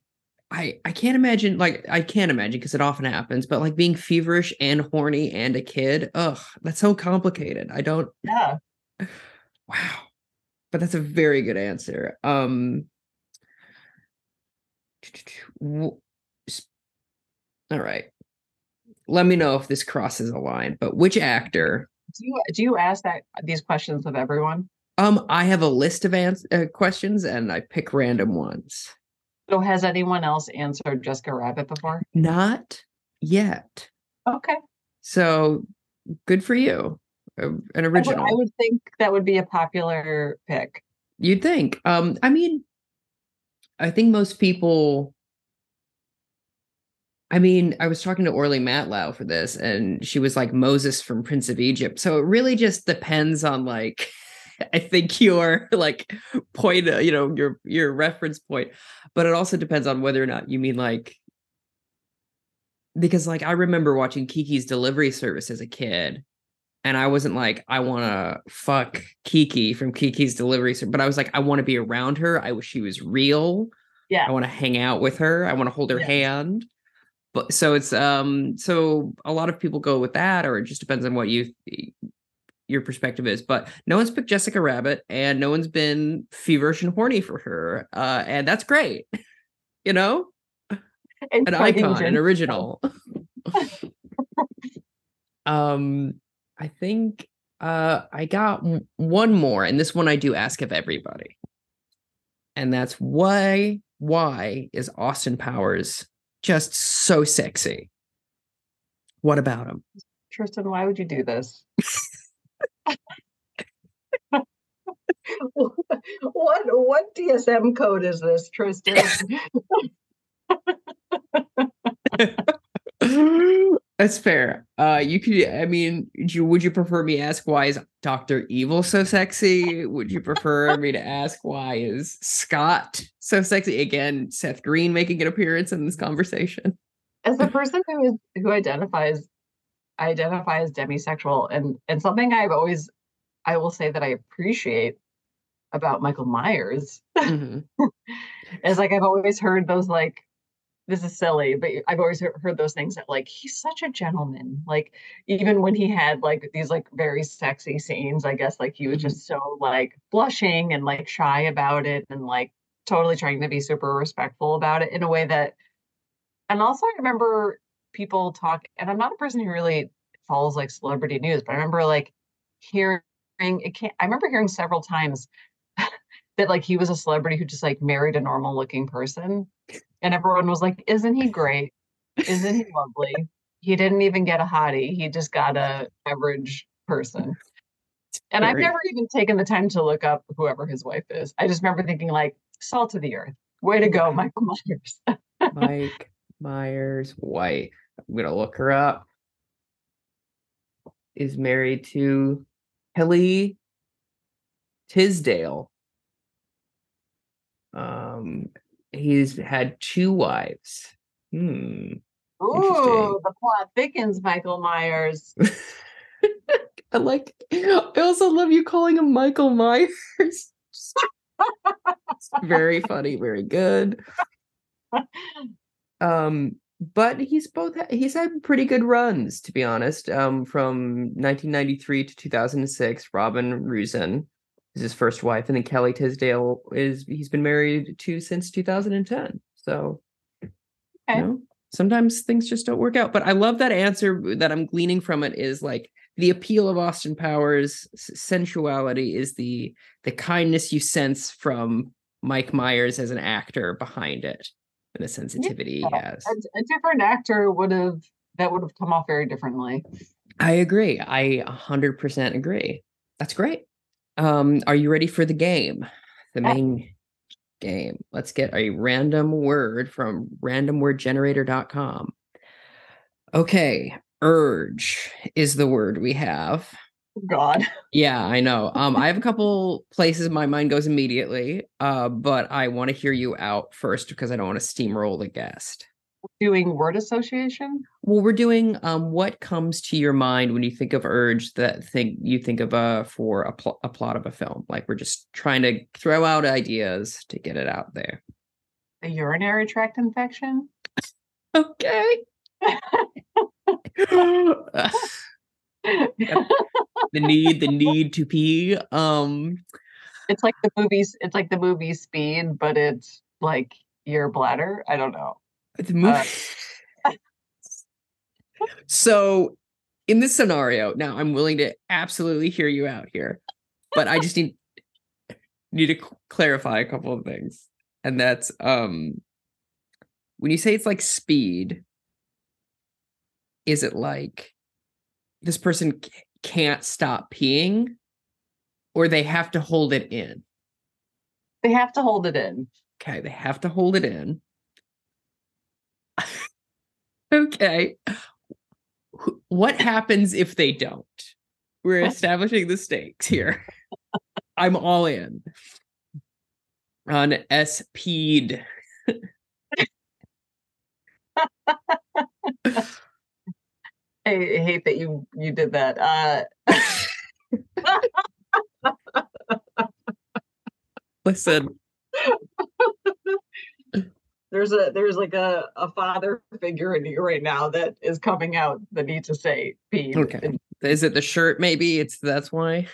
I 0.50 0.80
I 0.84 0.92
can't 0.92 1.14
imagine 1.14 1.58
like 1.58 1.86
I 1.88 2.00
can't 2.00 2.30
imagine 2.30 2.58
because 2.58 2.74
it 2.74 2.80
often 2.80 3.04
happens, 3.04 3.46
but 3.46 3.60
like 3.60 3.76
being 3.76 3.94
feverish 3.94 4.52
and 4.60 4.80
horny 4.80 5.30
and 5.30 5.54
a 5.54 5.62
kid, 5.62 6.10
ugh, 6.14 6.40
that's 6.62 6.80
so 6.80 6.94
complicated. 6.94 7.70
I 7.72 7.82
don't 7.82 8.08
Yeah. 8.24 8.58
Wow. 9.68 9.98
But 10.72 10.80
that's 10.80 10.94
a 10.94 11.00
very 11.00 11.42
good 11.42 11.58
answer. 11.58 12.16
Um 12.24 12.86
all 17.70 17.78
right 17.78 18.06
let 19.08 19.26
me 19.26 19.36
know 19.36 19.56
if 19.56 19.68
this 19.68 19.82
crosses 19.82 20.30
a 20.30 20.38
line. 20.38 20.76
But 20.80 20.96
which 20.96 21.16
actor? 21.16 21.88
Do 22.16 22.26
you 22.26 22.42
do 22.54 22.62
you 22.62 22.76
ask 22.76 23.02
that 23.04 23.22
these 23.42 23.60
questions 23.60 24.06
of 24.06 24.14
everyone? 24.14 24.68
Um, 24.98 25.24
I 25.28 25.44
have 25.44 25.62
a 25.62 25.68
list 25.68 26.04
of 26.04 26.14
ans- 26.14 26.46
uh, 26.50 26.66
questions 26.72 27.24
and 27.24 27.52
I 27.52 27.60
pick 27.60 27.92
random 27.92 28.34
ones. 28.34 28.88
So 29.48 29.60
has 29.60 29.84
anyone 29.84 30.24
else 30.24 30.48
answered 30.54 31.02
Jessica 31.02 31.34
Rabbit 31.34 31.68
before? 31.68 32.02
Not 32.14 32.82
yet. 33.20 33.88
Okay. 34.28 34.56
So 35.00 35.64
good 36.26 36.44
for 36.44 36.54
you. 36.54 36.98
An 37.38 37.62
original. 37.76 38.18
I 38.18 38.22
would, 38.22 38.30
I 38.30 38.34
would 38.34 38.54
think 38.58 38.82
that 38.98 39.12
would 39.12 39.24
be 39.24 39.38
a 39.38 39.44
popular 39.44 40.38
pick. 40.48 40.82
You'd 41.18 41.42
think. 41.42 41.80
Um, 41.84 42.18
I 42.22 42.30
mean, 42.30 42.64
I 43.78 43.90
think 43.90 44.10
most 44.10 44.40
people 44.40 45.14
I 47.30 47.38
mean, 47.38 47.76
I 47.78 47.88
was 47.88 48.02
talking 48.02 48.24
to 48.24 48.30
Orly 48.30 48.58
Matlow 48.58 49.14
for 49.14 49.24
this, 49.24 49.54
and 49.56 50.04
she 50.06 50.18
was 50.18 50.34
like 50.34 50.52
Moses 50.52 51.02
from 51.02 51.22
Prince 51.22 51.48
of 51.50 51.60
Egypt. 51.60 51.98
So 52.00 52.18
it 52.18 52.24
really 52.24 52.56
just 52.56 52.86
depends 52.86 53.44
on 53.44 53.64
like, 53.66 54.08
I 54.72 54.78
think 54.78 55.20
your 55.20 55.68
like 55.72 56.10
point, 56.54 56.88
uh, 56.88 56.98
you 56.98 57.12
know, 57.12 57.34
your 57.36 57.60
your 57.64 57.92
reference 57.92 58.38
point, 58.38 58.70
but 59.14 59.26
it 59.26 59.34
also 59.34 59.56
depends 59.56 59.86
on 59.86 60.00
whether 60.00 60.22
or 60.22 60.26
not 60.26 60.48
you 60.48 60.58
mean 60.58 60.76
like, 60.76 61.14
because 62.98 63.26
like 63.26 63.42
I 63.42 63.52
remember 63.52 63.94
watching 63.94 64.26
Kiki's 64.26 64.66
Delivery 64.66 65.10
Service 65.10 65.50
as 65.50 65.60
a 65.60 65.66
kid, 65.66 66.24
and 66.82 66.96
I 66.96 67.08
wasn't 67.08 67.34
like 67.34 67.64
I 67.68 67.80
want 67.80 68.04
to 68.04 68.40
fuck 68.50 69.02
Kiki 69.24 69.74
from 69.74 69.92
Kiki's 69.92 70.34
Delivery 70.34 70.74
Service, 70.74 70.90
but 70.92 71.00
I 71.00 71.06
was 71.06 71.16
like 71.16 71.30
I 71.34 71.40
want 71.40 71.58
to 71.58 71.62
be 71.64 71.76
around 71.76 72.18
her. 72.18 72.42
I 72.42 72.52
wish 72.52 72.66
she 72.66 72.80
was 72.80 73.02
real. 73.02 73.68
Yeah, 74.08 74.24
I 74.26 74.30
want 74.30 74.44
to 74.44 74.50
hang 74.50 74.78
out 74.78 75.00
with 75.02 75.18
her. 75.18 75.44
I 75.46 75.52
want 75.52 75.66
to 75.68 75.74
hold 75.74 75.90
her 75.90 76.00
Yeah. 76.00 76.06
hand 76.06 76.64
so 77.50 77.74
it's 77.74 77.92
um 77.92 78.56
so 78.58 79.14
a 79.24 79.32
lot 79.32 79.48
of 79.48 79.58
people 79.58 79.80
go 79.80 79.98
with 79.98 80.14
that 80.14 80.46
or 80.46 80.58
it 80.58 80.64
just 80.64 80.80
depends 80.80 81.04
on 81.04 81.14
what 81.14 81.28
you 81.28 81.52
your 82.68 82.82
perspective 82.82 83.26
is. 83.26 83.40
But 83.42 83.68
no 83.86 83.96
one's 83.96 84.10
picked 84.10 84.28
jessica 84.28 84.60
rabbit 84.60 85.02
and 85.08 85.40
no 85.40 85.50
one's 85.50 85.68
been 85.68 86.26
feverish 86.32 86.82
and 86.82 86.92
horny 86.92 87.20
for 87.20 87.38
her 87.38 87.88
uh 87.92 88.24
and 88.26 88.46
that's 88.46 88.64
great 88.64 89.06
you 89.84 89.92
know? 89.92 90.26
An 91.32 91.54
icon 91.54 92.02
an 92.02 92.16
original. 92.16 92.80
Um 95.46 96.20
i 96.58 96.68
think 96.68 97.26
uh 97.58 98.02
i 98.12 98.26
got 98.26 98.62
one 98.96 99.32
more 99.32 99.64
and 99.64 99.80
this 99.80 99.94
one 99.94 100.06
i 100.06 100.16
do 100.16 100.34
ask 100.34 100.60
of 100.60 100.72
everybody. 100.72 101.38
And 102.54 102.70
that's 102.70 102.94
why 102.94 103.80
why 103.98 104.68
is 104.74 104.90
austin 104.98 105.38
powers 105.38 106.06
just 106.42 106.74
so 106.74 107.24
sexy. 107.24 107.90
What 109.20 109.38
about 109.38 109.66
him? 109.66 109.82
Tristan, 110.30 110.70
why 110.70 110.84
would 110.84 110.98
you 110.98 111.04
do 111.04 111.24
this? 111.24 111.64
what 115.52 116.62
what 116.66 117.14
DSM 117.14 117.76
code 117.76 118.04
is 118.04 118.20
this, 118.20 118.48
Tristan? 118.50 118.96
That's 123.98 124.16
fair. 124.16 124.64
Uh, 124.78 125.02
you 125.04 125.18
could. 125.18 125.48
I 125.48 125.64
mean, 125.66 126.08
would 126.16 126.32
you 126.32 126.44
would 126.44 126.62
you 126.62 126.70
prefer 126.70 127.02
me 127.02 127.20
ask 127.20 127.46
why 127.48 127.66
is 127.66 127.80
Doctor 128.00 128.46
Evil 128.48 128.84
so 128.84 129.02
sexy? 129.02 129.86
Would 129.86 130.12
you 130.12 130.20
prefer 130.20 130.76
me 130.76 130.92
to 130.92 131.04
ask 131.04 131.40
why 131.42 131.74
is 131.78 132.16
Scott 132.22 133.02
so 133.18 133.42
sexy? 133.42 133.80
Again, 133.80 134.30
Seth 134.30 134.62
Green 134.62 134.92
making 134.92 135.20
an 135.20 135.26
appearance 135.26 135.72
in 135.72 135.84
this 135.84 135.96
conversation. 135.96 136.78
As 137.24 137.40
a 137.40 137.48
person 137.48 137.82
who 137.88 138.04
is 138.04 138.14
who 138.42 138.52
identifies 138.52 139.28
identify 139.98 140.60
as 140.62 140.70
demisexual, 140.70 141.48
and 141.50 141.76
and 141.88 142.00
something 142.00 142.32
I've 142.32 142.52
always 142.52 142.88
I 143.46 143.56
will 143.56 143.70
say 143.72 143.90
that 143.90 144.02
I 144.04 144.08
appreciate 144.08 144.96
about 145.72 146.02
Michael 146.02 146.24
Myers 146.24 147.02
Mhm. 147.18 147.64
is 148.62 148.78
like 148.78 148.92
I've 148.92 149.02
always 149.02 149.40
heard 149.40 149.66
those 149.66 149.88
like 149.88 150.20
this 150.88 151.04
is 151.04 151.16
silly, 151.18 151.54
but 151.56 151.70
I've 151.88 152.00
always 152.00 152.20
heard 152.20 152.56
those 152.58 152.74
things 152.74 152.96
that 152.96 153.08
like 153.08 153.28
he's 153.28 153.58
such 153.60 153.82
a 153.82 153.90
gentleman. 153.90 154.62
Like 154.66 154.94
even 155.28 155.62
when 155.62 155.74
he 155.74 155.88
had 155.90 156.22
like 156.22 156.50
these 156.54 156.70
like 156.70 156.88
very 156.92 157.22
sexy 157.24 157.78
scenes, 157.78 158.24
I 158.24 158.34
guess 158.34 158.58
like 158.60 158.74
he 158.76 158.88
was 158.88 158.98
Mm-hmm. 158.98 158.98
just 158.98 159.26
so 159.26 159.58
like 159.60 159.98
blushing 160.10 160.72
and 160.74 160.84
like 160.84 161.08
shy 161.08 161.42
about 161.42 161.86
it 161.86 162.06
and 162.10 162.26
like 162.26 162.52
totally 162.86 163.16
trying 163.16 163.40
to 163.42 163.48
be 163.48 163.60
super 163.60 163.94
respectful 163.94 164.54
about 164.56 164.82
it 164.82 164.92
in 164.92 165.02
a 165.02 165.08
way 165.08 165.26
that 165.26 165.56
and 166.48 166.62
also 166.62 166.86
I 166.86 166.94
remember 166.98 167.60
people 167.92 168.32
talk 168.32 168.64
and 168.78 168.90
I'm 168.90 168.98
not 168.98 169.12
a 169.12 169.16
person 169.16 169.40
who 169.40 169.50
really 169.50 169.90
follows 170.28 170.56
like 170.56 170.70
celebrity 170.70 171.18
news, 171.18 171.42
but 171.44 171.52
I 171.52 171.56
remember 171.56 171.84
like 171.84 172.12
hearing 172.60 173.00
it 173.40 173.74
can't 173.74 173.92
I 174.00 174.04
remember 174.04 174.28
hearing 174.28 174.48
several 174.48 174.80
times 174.80 175.28
that 176.38 176.48
like 176.48 176.64
he 176.64 176.78
was 176.78 176.88
a 176.88 176.96
celebrity 176.96 177.36
who 177.36 177.44
just 177.44 177.62
like 177.62 177.82
married 177.82 178.16
a 178.16 178.20
normal 178.20 178.56
looking 178.56 178.86
person 178.86 179.46
and 180.02 180.14
everyone 180.14 180.46
was 180.46 180.62
like, 180.62 180.82
Isn't 180.86 181.14
he 181.14 181.28
great? 181.28 181.72
Isn't 182.16 182.54
he 182.54 182.66
lovely? 182.74 183.28
He 183.60 183.76
didn't 183.76 184.02
even 184.02 184.24
get 184.24 184.40
a 184.40 184.44
hottie. 184.44 184.94
He 184.96 185.08
just 185.08 185.32
got 185.32 185.56
a 185.56 185.88
average 186.06 186.66
person. 186.86 187.36
And 188.30 188.44
I've 188.44 188.56
never 188.56 188.78
even 188.90 189.08
taken 189.08 189.36
the 189.36 189.44
time 189.44 189.68
to 189.70 189.82
look 189.82 190.04
up 190.04 190.24
whoever 190.36 190.64
his 190.64 190.84
wife 190.84 191.04
is. 191.10 191.34
I 191.38 191.48
just 191.48 191.62
remember 191.62 191.82
thinking, 191.82 192.08
like, 192.08 192.36
salt 192.60 192.94
of 192.94 193.02
the 193.02 193.16
earth. 193.16 193.34
Way 193.62 193.80
to 193.80 193.88
go, 193.88 194.12
Michael 194.12 194.42
Myers. 194.42 195.00
Mike 195.54 196.10
Myers' 196.40 197.14
wife. 197.18 197.70
I'm 197.98 198.16
gonna 198.16 198.34
look 198.34 198.56
her 198.56 198.70
up. 198.70 199.08
Is 201.16 201.36
married 201.36 201.84
to 201.86 202.46
Kelly 202.96 203.56
Tisdale. 204.88 205.70
Um, 207.74 208.46
he's 208.92 209.36
had 209.36 209.80
two 209.80 210.12
wives. 210.12 210.86
Hmm. 211.32 211.94
Ooh, 212.42 213.20
the 213.24 213.32
plot 213.40 213.70
thickens, 213.74 214.22
Michael 214.22 214.58
Myers. 214.58 215.34
I 216.92 216.98
like. 216.98 217.34
I 217.52 217.90
also 217.96 218.30
love 218.30 218.52
you 218.52 218.64
calling 218.64 218.96
him 218.96 219.12
Michael 219.12 219.50
Myers. 219.50 219.90
Very 222.42 222.80
funny, 222.80 223.16
very 223.16 223.42
good. 223.42 224.00
Um, 226.00 226.56
but 226.94 227.20
he's 227.20 227.48
both 227.48 227.74
he's 227.90 228.14
had 228.14 228.42
pretty 228.42 228.64
good 228.64 228.84
runs, 228.84 229.40
to 229.42 229.52
be 229.52 229.64
honest. 229.64 230.08
Um, 230.08 230.44
from 230.44 231.12
1993 231.14 232.04
to 232.04 232.16
2006, 232.16 233.08
Robin 233.12 233.64
Ruzan 233.64 234.26
is 234.78 234.82
his 234.82 234.94
first 234.94 235.22
wife, 235.22 235.48
and 235.48 235.56
then 235.56 235.62
Kelly 235.62 235.92
Tisdale 235.92 236.62
is 236.72 237.04
he's 237.06 237.28
been 237.28 237.42
married 237.42 237.98
to 237.98 238.20
since 238.20 238.50
2010. 238.50 239.40
So, 239.56 240.00
Okay. 240.42 241.20
you 241.20 241.26
know, 241.26 241.40
sometimes 241.72 242.22
things 242.22 242.48
just 242.48 242.66
don't 242.66 242.78
work 242.78 242.96
out. 242.96 243.12
But 243.12 243.22
I 243.24 243.32
love 243.32 243.58
that 243.58 243.72
answer 243.72 244.20
that 244.36 244.52
I'm 244.52 244.66
gleaning 244.66 245.00
from 245.00 245.22
it 245.24 245.38
is 245.38 245.62
like 245.62 245.90
the 246.16 246.30
appeal 246.30 246.68
of 246.68 246.78
Austin 246.78 247.14
Powers 247.14 247.86
sensuality 247.96 249.16
is 249.16 249.34
the 249.34 249.74
the 250.04 250.12
kindness 250.12 250.72
you 250.72 250.80
sense 250.80 251.30
from 251.30 251.92
Mike 252.22 252.52
Myers 252.52 252.98
as 252.98 253.10
an 253.10 253.18
actor 253.18 253.74
behind 253.74 254.24
it 254.24 254.48
and 254.94 255.04
the 255.04 255.08
sensitivity 255.08 255.80
he 255.80 255.88
has. 255.92 256.24
A, 256.26 256.58
a 256.58 256.62
different 256.64 257.02
actor 257.02 257.50
would 257.50 257.70
have 257.70 258.00
that 258.36 258.52
would 258.52 258.62
have 258.62 258.74
come 258.78 258.92
off 258.92 259.06
very 259.06 259.26
differently. 259.26 259.84
I 260.40 260.52
agree. 260.52 261.00
I 261.00 261.42
100% 261.46 262.34
agree. 262.34 262.82
That's 263.18 263.34
great. 263.34 263.64
Um, 264.18 264.60
are 264.66 264.74
you 264.74 264.90
ready 264.90 265.06
for 265.06 265.24
the 265.24 265.34
game? 265.34 265.86
The 266.34 266.42
Yeah. 266.42 266.54
main 266.54 266.94
game. 267.60 268.04
Let's 268.12 268.32
get 268.32 268.52
a 268.54 268.70
random 268.70 269.32
word 269.32 269.90
from 269.90 270.28
randomwordgenerator.com. 270.40 272.12
Okay, 273.34 273.94
urge 274.22 275.10
is 275.34 275.54
the 275.56 275.66
word 275.66 275.98
we 275.98 276.12
have. 276.14 276.68
God. 277.26 277.66
Yeah, 277.90 278.22
I 278.22 278.40
know. 278.40 278.70
Um, 278.74 278.96
I 278.96 279.06
have 279.06 279.16
a 279.16 279.20
couple 279.22 279.86
places 279.94 280.28
my 280.28 280.44
mind 280.44 280.68
goes 280.68 280.86
immediately, 280.86 281.62
uh, 281.80 282.10
but 282.10 282.52
I 282.52 282.68
want 282.68 282.90
to 282.90 282.94
hear 282.94 283.12
you 283.12 283.34
out 283.38 283.74
first 283.74 284.10
because 284.10 284.30
I 284.30 284.36
don't 284.36 284.46
want 284.46 284.60
to 284.60 284.64
steamroll 284.64 285.18
the 285.18 285.26
guest. 285.26 285.86
Doing 286.40 286.76
word 286.76 286.96
association? 286.96 287.82
Well, 288.02 288.22
we're 288.22 288.32
doing 288.32 288.76
um 288.82 289.10
what 289.10 289.40
comes 289.40 289.80
to 289.82 289.96
your 289.96 290.12
mind 290.12 290.52
when 290.52 290.62
you 290.62 290.70
think 290.70 290.92
of 290.92 291.04
urge 291.04 291.54
that 291.54 291.84
think 291.84 292.18
you 292.22 292.38
think 292.38 292.60
of 292.60 292.74
uh 292.74 293.04
for 293.04 293.42
a, 293.42 293.52
pl- 293.52 293.80
a 293.82 293.88
plot 293.88 294.16
of 294.16 294.26
a 294.26 294.30
film. 294.30 294.64
Like 294.68 294.88
we're 294.88 294.94
just 294.94 295.32
trying 295.32 295.62
to 295.62 295.80
throw 295.94 296.24
out 296.24 296.44
ideas 296.44 297.24
to 297.28 297.38
get 297.38 297.56
it 297.56 297.68
out 297.68 297.94
there. 297.94 298.22
A 299.02 299.08
urinary 299.08 299.66
tract 299.66 299.98
infection? 299.98 300.68
Okay. 301.54 302.18
the 302.62 302.80
need 307.14 307.60
the 307.60 307.68
need 307.68 308.12
to 308.14 308.26
pee. 308.26 308.76
Um 308.90 309.64
it's 310.28 310.42
like 310.42 310.54
the 310.62 310.70
movies 310.76 311.16
it's 311.20 311.34
like 311.34 311.50
the 311.50 311.58
movie 311.58 311.94
speed 311.94 312.58
but 312.58 312.76
it's 312.76 313.22
like 313.40 313.74
your 314.04 314.28
bladder 314.28 314.84
i 314.88 314.96
don't 314.96 315.12
know 315.12 315.36
the 315.86 315.94
movie. 315.94 316.18
Uh, 317.06 317.12
so 318.86 319.56
in 320.06 320.20
this 320.20 320.34
scenario, 320.34 320.92
now 320.94 321.16
I'm 321.16 321.32
willing 321.32 321.58
to 321.58 321.74
absolutely 321.88 322.50
hear 322.50 322.68
you 322.68 322.86
out 322.86 323.08
here, 323.12 323.40
but 323.94 324.08
I 324.08 324.18
just 324.18 324.36
need 324.36 324.56
need 325.70 325.86
to 325.86 326.00
clarify 326.28 326.80
a 326.80 326.84
couple 326.84 327.12
of 327.12 327.24
things. 327.24 327.66
And 328.04 328.18
that's 328.18 328.50
um 328.60 329.20
when 330.38 330.50
you 330.50 330.58
say 330.58 330.74
it's 330.74 330.86
like 330.86 331.00
speed, 331.00 331.84
is 333.66 333.82
it 333.82 333.94
like 333.94 334.52
this 335.42 335.58
person 335.58 336.00
c- 336.02 336.10
can't 336.42 336.84
stop 336.84 337.32
peeing 337.32 337.96
or 338.94 339.08
they 339.08 339.22
have 339.24 339.50
to 339.52 339.60
hold 339.60 339.92
it 339.92 340.12
in? 340.12 340.42
they 341.62 341.72
have 341.72 341.92
to 341.92 342.02
hold 342.02 342.24
it 342.24 342.36
in 342.36 342.68
Okay, 343.00 343.20
they 343.20 343.28
have 343.28 343.60
to 343.60 343.68
hold 343.68 343.94
it 343.94 344.04
in. 344.04 344.40
okay. 347.32 347.96
What 349.48 349.80
happens 349.80 350.34
if 350.34 350.54
they 350.54 350.72
don't? 350.72 351.06
We're 351.84 352.06
establishing 352.06 352.68
the 352.68 352.76
stakes 352.76 353.26
here. 353.26 353.64
I'm 354.56 354.76
all 354.76 355.06
in 355.06 355.42
on 357.08 357.34
SP'd. 357.50 358.64
i 362.66 362.74
I 364.26 364.34
hate 364.34 364.84
that 364.84 364.98
you 364.98 365.26
you 365.34 365.52
did 365.52 365.72
that 365.72 365.98
uh 365.98 366.44
Listen, 371.24 371.78
there's 374.50 374.72
a 374.72 374.90
there's 374.94 375.16
like 375.16 375.34
a, 375.34 375.66
a 375.76 375.90
father 375.92 376.42
figure 376.60 376.94
in 376.94 377.04
you 377.04 377.20
right 377.20 377.42
now 377.42 377.68
that 377.70 377.96
is 378.02 378.18
coming 378.18 378.56
out 378.56 378.80
that 378.92 379.06
needs 379.06 379.28
to 379.28 379.34
say 379.34 379.76
peed. 379.92 380.16
Okay. 380.16 380.40
And 380.42 380.58
is 380.82 381.02
it 381.02 381.14
the 381.14 381.20
shirt? 381.22 381.60
Maybe 381.60 381.98
it's 381.98 382.18
that's 382.18 382.50
why. 382.52 382.86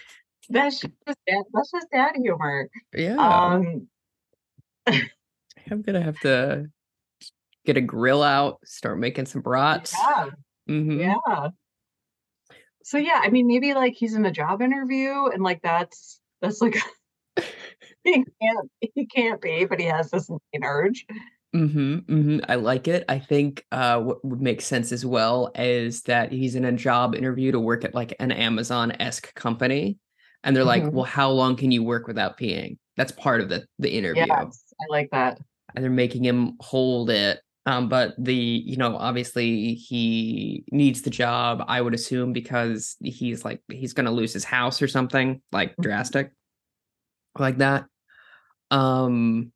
that's 0.49 0.81
just 0.81 1.19
dad, 1.27 1.43
that's 1.53 1.71
just 1.71 1.87
dad 1.93 2.13
humor 2.17 2.69
Yeah, 2.95 3.17
um 3.17 3.89
I'm 4.87 5.83
gonna 5.83 6.03
have 6.03 6.19
to 6.21 6.67
get 7.65 7.77
a 7.77 7.81
grill 7.81 8.23
out, 8.23 8.59
start 8.65 8.99
making 8.99 9.27
some 9.27 9.41
brats. 9.41 9.95
yeah 9.99 10.31
Mhm. 10.69 10.99
yeah 10.99 11.49
so 12.83 12.97
yeah 12.99 13.21
i 13.23 13.29
mean 13.29 13.47
maybe 13.47 13.75
like 13.75 13.93
he's 13.95 14.15
in 14.15 14.25
a 14.25 14.31
job 14.31 14.61
interview 14.63 15.27
and 15.27 15.43
like 15.43 15.61
that's 15.63 16.21
that's 16.41 16.61
like 16.63 16.77
he 18.05 18.25
can't 18.41 18.71
he 18.81 19.07
can't 19.07 19.41
be 19.43 19.65
but 19.67 19.79
he 19.81 19.85
has 19.87 20.11
this 20.11 20.29
insane 20.29 20.65
urge 20.65 21.07
Mm-hmm, 21.55 21.99
hmm 22.13 22.39
I 22.49 22.57
like 22.57 22.89
it. 22.89 23.05
I 23.09 23.19
think 23.21 23.65
uh, 23.71 24.01
what 24.01 24.25
would 24.25 24.41
make 24.41 24.61
sense 24.61 24.91
as 24.91 25.07
well 25.07 25.53
is 25.55 26.03
that 26.03 26.33
he's 26.33 26.57
in 26.57 26.65
a 26.65 26.73
job 26.73 27.15
interview 27.15 27.53
to 27.53 27.61
work 27.61 27.85
at 27.85 27.95
like 27.95 28.13
an 28.19 28.33
Amazon 28.33 28.93
esque 29.01 29.33
company, 29.35 29.99
and 30.43 30.57
they're 30.57 30.65
like, 30.65 30.89
Mhm. 30.89 30.93
"Well, 30.93 31.05
how 31.05 31.31
long 31.31 31.55
can 31.57 31.71
you 31.71 31.85
work 31.85 32.09
without 32.09 32.37
peeing?" 32.39 32.79
That's 32.97 33.13
part 33.13 33.41
of 33.41 33.49
the 33.49 33.67
the 33.79 33.91
interview, 33.97 34.27
yes 34.27 34.75
i 34.81 34.85
like 34.91 35.11
that 35.11 35.39
and 35.75 35.83
they're 35.83 35.91
making 35.91 36.25
him 36.25 36.53
hold 36.61 37.11
it. 37.11 37.41
Um, 37.67 37.89
but 37.89 38.15
the 38.19 38.35
you 38.35 38.77
know 38.77 38.97
obviously 38.97 39.75
he 39.75 40.65
needs 40.71 41.01
the 41.03 41.11
job. 41.11 41.65
I 41.67 41.81
would 41.81 41.95
assume 41.95 42.33
because 42.35 42.97
he's 43.03 43.45
like 43.45 43.63
he's 43.71 43.95
gonna 43.95 44.11
lose 44.11 44.35
his 44.35 44.45
house 44.45 44.83
or 44.83 44.89
something 44.89 45.41
like 45.51 45.75
Mhm. 45.79 45.81
drastic, 45.81 46.31
like 47.39 47.59
that. 47.59 47.87
Um, 48.73 49.53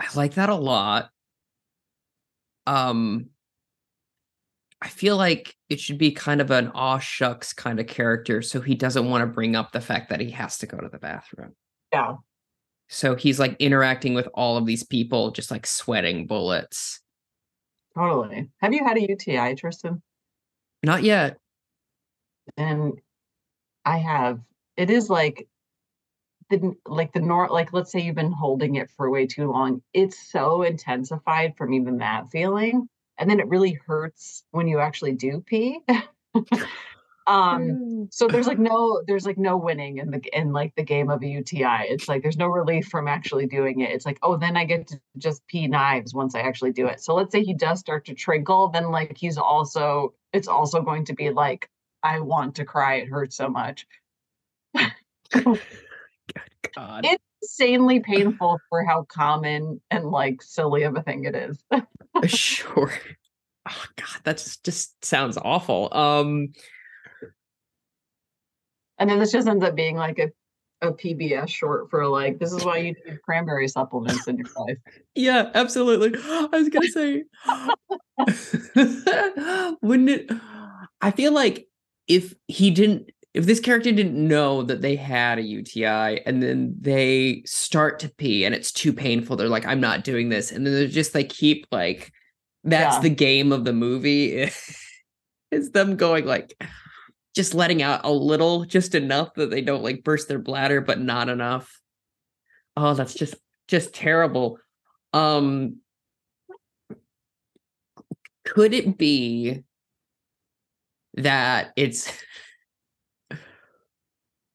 I 0.00 0.06
like 0.14 0.34
that 0.34 0.48
a 0.48 0.54
lot. 0.54 1.10
Um, 2.66 3.26
I 4.80 4.88
feel 4.88 5.16
like 5.16 5.54
it 5.68 5.78
should 5.78 5.98
be 5.98 6.10
kind 6.10 6.40
of 6.40 6.50
an 6.50 6.68
aw 6.74 6.98
shucks 6.98 7.52
kind 7.52 7.78
of 7.78 7.86
character, 7.86 8.40
so 8.40 8.62
he 8.62 8.74
doesn't 8.74 9.10
want 9.10 9.22
to 9.22 9.26
bring 9.26 9.54
up 9.54 9.72
the 9.72 9.80
fact 9.80 10.08
that 10.08 10.20
he 10.20 10.30
has 10.30 10.56
to 10.58 10.66
go 10.66 10.78
to 10.78 10.88
the 10.88 10.98
bathroom. 10.98 11.54
yeah 11.92 12.14
So 12.88 13.14
he's 13.14 13.38
like 13.38 13.56
interacting 13.58 14.14
with 14.14 14.28
all 14.32 14.56
of 14.56 14.64
these 14.64 14.82
people, 14.82 15.32
just 15.32 15.50
like 15.50 15.66
sweating 15.66 16.26
bullets. 16.26 17.00
Totally. 17.94 18.48
Have 18.62 18.72
you 18.72 18.82
had 18.82 18.96
a 18.96 19.06
UTI, 19.06 19.54
Tristan? 19.54 20.00
Not 20.82 21.02
yet. 21.02 21.36
And 22.56 22.94
I 23.84 23.98
have. 23.98 24.40
It 24.78 24.88
is 24.88 25.10
like 25.10 25.46
the 26.50 26.74
like 26.86 27.12
the 27.12 27.20
nor 27.20 27.48
like 27.48 27.72
let's 27.72 27.90
say 27.90 28.00
you've 28.00 28.16
been 28.16 28.32
holding 28.32 28.74
it 28.74 28.90
for 28.90 29.10
way 29.10 29.26
too 29.26 29.50
long. 29.50 29.82
It's 29.94 30.30
so 30.30 30.62
intensified 30.62 31.56
from 31.56 31.72
even 31.72 31.98
that 31.98 32.30
feeling. 32.30 32.88
And 33.18 33.28
then 33.28 33.40
it 33.40 33.48
really 33.48 33.78
hurts 33.86 34.44
when 34.50 34.66
you 34.66 34.80
actually 34.80 35.12
do 35.12 35.42
pee. 35.46 35.80
um 37.26 38.08
so 38.10 38.26
there's 38.26 38.46
like 38.46 38.58
no 38.70 39.02
there's 39.06 39.26
like 39.26 39.38
no 39.38 39.56
winning 39.56 39.98
in 39.98 40.10
the 40.10 40.20
in 40.32 40.52
like 40.52 40.74
the 40.74 40.82
game 40.82 41.10
of 41.10 41.22
a 41.22 41.26
UTI. 41.26 41.86
It's 41.88 42.08
like 42.08 42.22
there's 42.22 42.36
no 42.36 42.48
relief 42.48 42.88
from 42.88 43.08
actually 43.08 43.46
doing 43.46 43.80
it. 43.80 43.90
It's 43.90 44.06
like, 44.06 44.18
oh, 44.22 44.36
then 44.36 44.56
I 44.56 44.64
get 44.64 44.88
to 44.88 45.00
just 45.18 45.46
pee 45.46 45.68
knives 45.68 46.14
once 46.14 46.34
I 46.34 46.40
actually 46.40 46.72
do 46.72 46.86
it. 46.86 47.00
So 47.00 47.14
let's 47.14 47.32
say 47.32 47.44
he 47.44 47.54
does 47.54 47.78
start 47.78 48.04
to 48.06 48.14
trinkle, 48.14 48.72
then 48.72 48.90
like 48.90 49.16
he's 49.16 49.38
also 49.38 50.14
it's 50.32 50.48
also 50.48 50.82
going 50.82 51.04
to 51.06 51.14
be 51.14 51.30
like, 51.30 51.68
I 52.02 52.20
want 52.20 52.56
to 52.56 52.64
cry. 52.64 52.96
It 52.96 53.08
hurts 53.08 53.36
so 53.36 53.48
much. 53.48 53.86
God. 56.74 57.04
It's 57.04 57.22
insanely 57.42 58.00
painful 58.00 58.58
for 58.68 58.84
how 58.84 59.04
common 59.04 59.80
and 59.90 60.04
like 60.10 60.42
silly 60.42 60.82
of 60.82 60.96
a 60.96 61.02
thing 61.02 61.24
it 61.24 61.34
is. 61.34 61.62
sure. 62.26 62.92
Oh 63.68 63.84
God, 63.96 64.20
that's 64.24 64.56
just 64.58 65.04
sounds 65.04 65.38
awful. 65.38 65.88
Um 65.92 66.48
and 68.98 69.08
then 69.08 69.18
this 69.18 69.32
just 69.32 69.48
ends 69.48 69.64
up 69.64 69.74
being 69.74 69.96
like 69.96 70.18
a, 70.18 70.30
a 70.86 70.92
PBS 70.92 71.48
short 71.48 71.90
for 71.90 72.06
like 72.06 72.38
this 72.38 72.52
is 72.52 72.64
why 72.64 72.78
you 72.78 72.94
need 73.06 73.22
cranberry 73.22 73.68
supplements 73.68 74.26
in 74.28 74.36
your 74.36 74.48
life. 74.56 74.78
Yeah, 75.14 75.50
absolutely. 75.54 76.18
I 76.24 76.48
was 76.52 76.68
gonna 76.68 76.88
say 76.88 77.24
wouldn't 79.82 80.10
it 80.10 80.30
I 81.00 81.10
feel 81.10 81.32
like 81.32 81.66
if 82.06 82.34
he 82.48 82.70
didn't 82.70 83.10
if 83.32 83.46
this 83.46 83.60
character 83.60 83.92
didn't 83.92 84.16
know 84.16 84.62
that 84.64 84.80
they 84.82 84.96
had 84.96 85.38
a 85.38 85.42
UTI 85.42 86.20
and 86.26 86.42
then 86.42 86.74
they 86.80 87.42
start 87.46 88.00
to 88.00 88.08
pee 88.16 88.44
and 88.44 88.54
it's 88.54 88.72
too 88.72 88.92
painful, 88.92 89.36
they're 89.36 89.48
like, 89.48 89.66
I'm 89.66 89.80
not 89.80 90.02
doing 90.04 90.28
this. 90.28 90.50
And 90.50 90.66
then 90.66 90.74
they're 90.74 90.88
just 90.88 91.14
like 91.14 91.28
keep 91.28 91.66
like 91.70 92.12
that's 92.64 92.96
Yeah. 92.96 93.02
the 93.02 93.10
game 93.10 93.52
of 93.52 93.64
the 93.64 93.72
movie 93.72 94.50
is 95.50 95.70
them 95.70 95.96
going 95.96 96.26
like 96.26 96.60
just 97.36 97.54
letting 97.54 97.80
out 97.82 98.00
a 98.04 98.10
little, 98.10 98.64
just 98.64 98.94
enough 98.96 99.32
that 99.34 99.50
they 99.50 99.60
don't 99.62 99.84
like 99.84 100.02
burst 100.02 100.26
their 100.26 100.40
bladder, 100.40 100.80
but 100.80 101.00
not 101.00 101.28
enough. 101.28 101.80
Oh, 102.76 102.94
that's 102.94 103.14
just 103.14 103.36
just 103.68 103.94
terrible. 103.94 104.58
Um 105.12 105.76
could 108.44 108.74
it 108.74 108.98
be 108.98 109.62
that 111.14 111.72
it's 111.76 112.10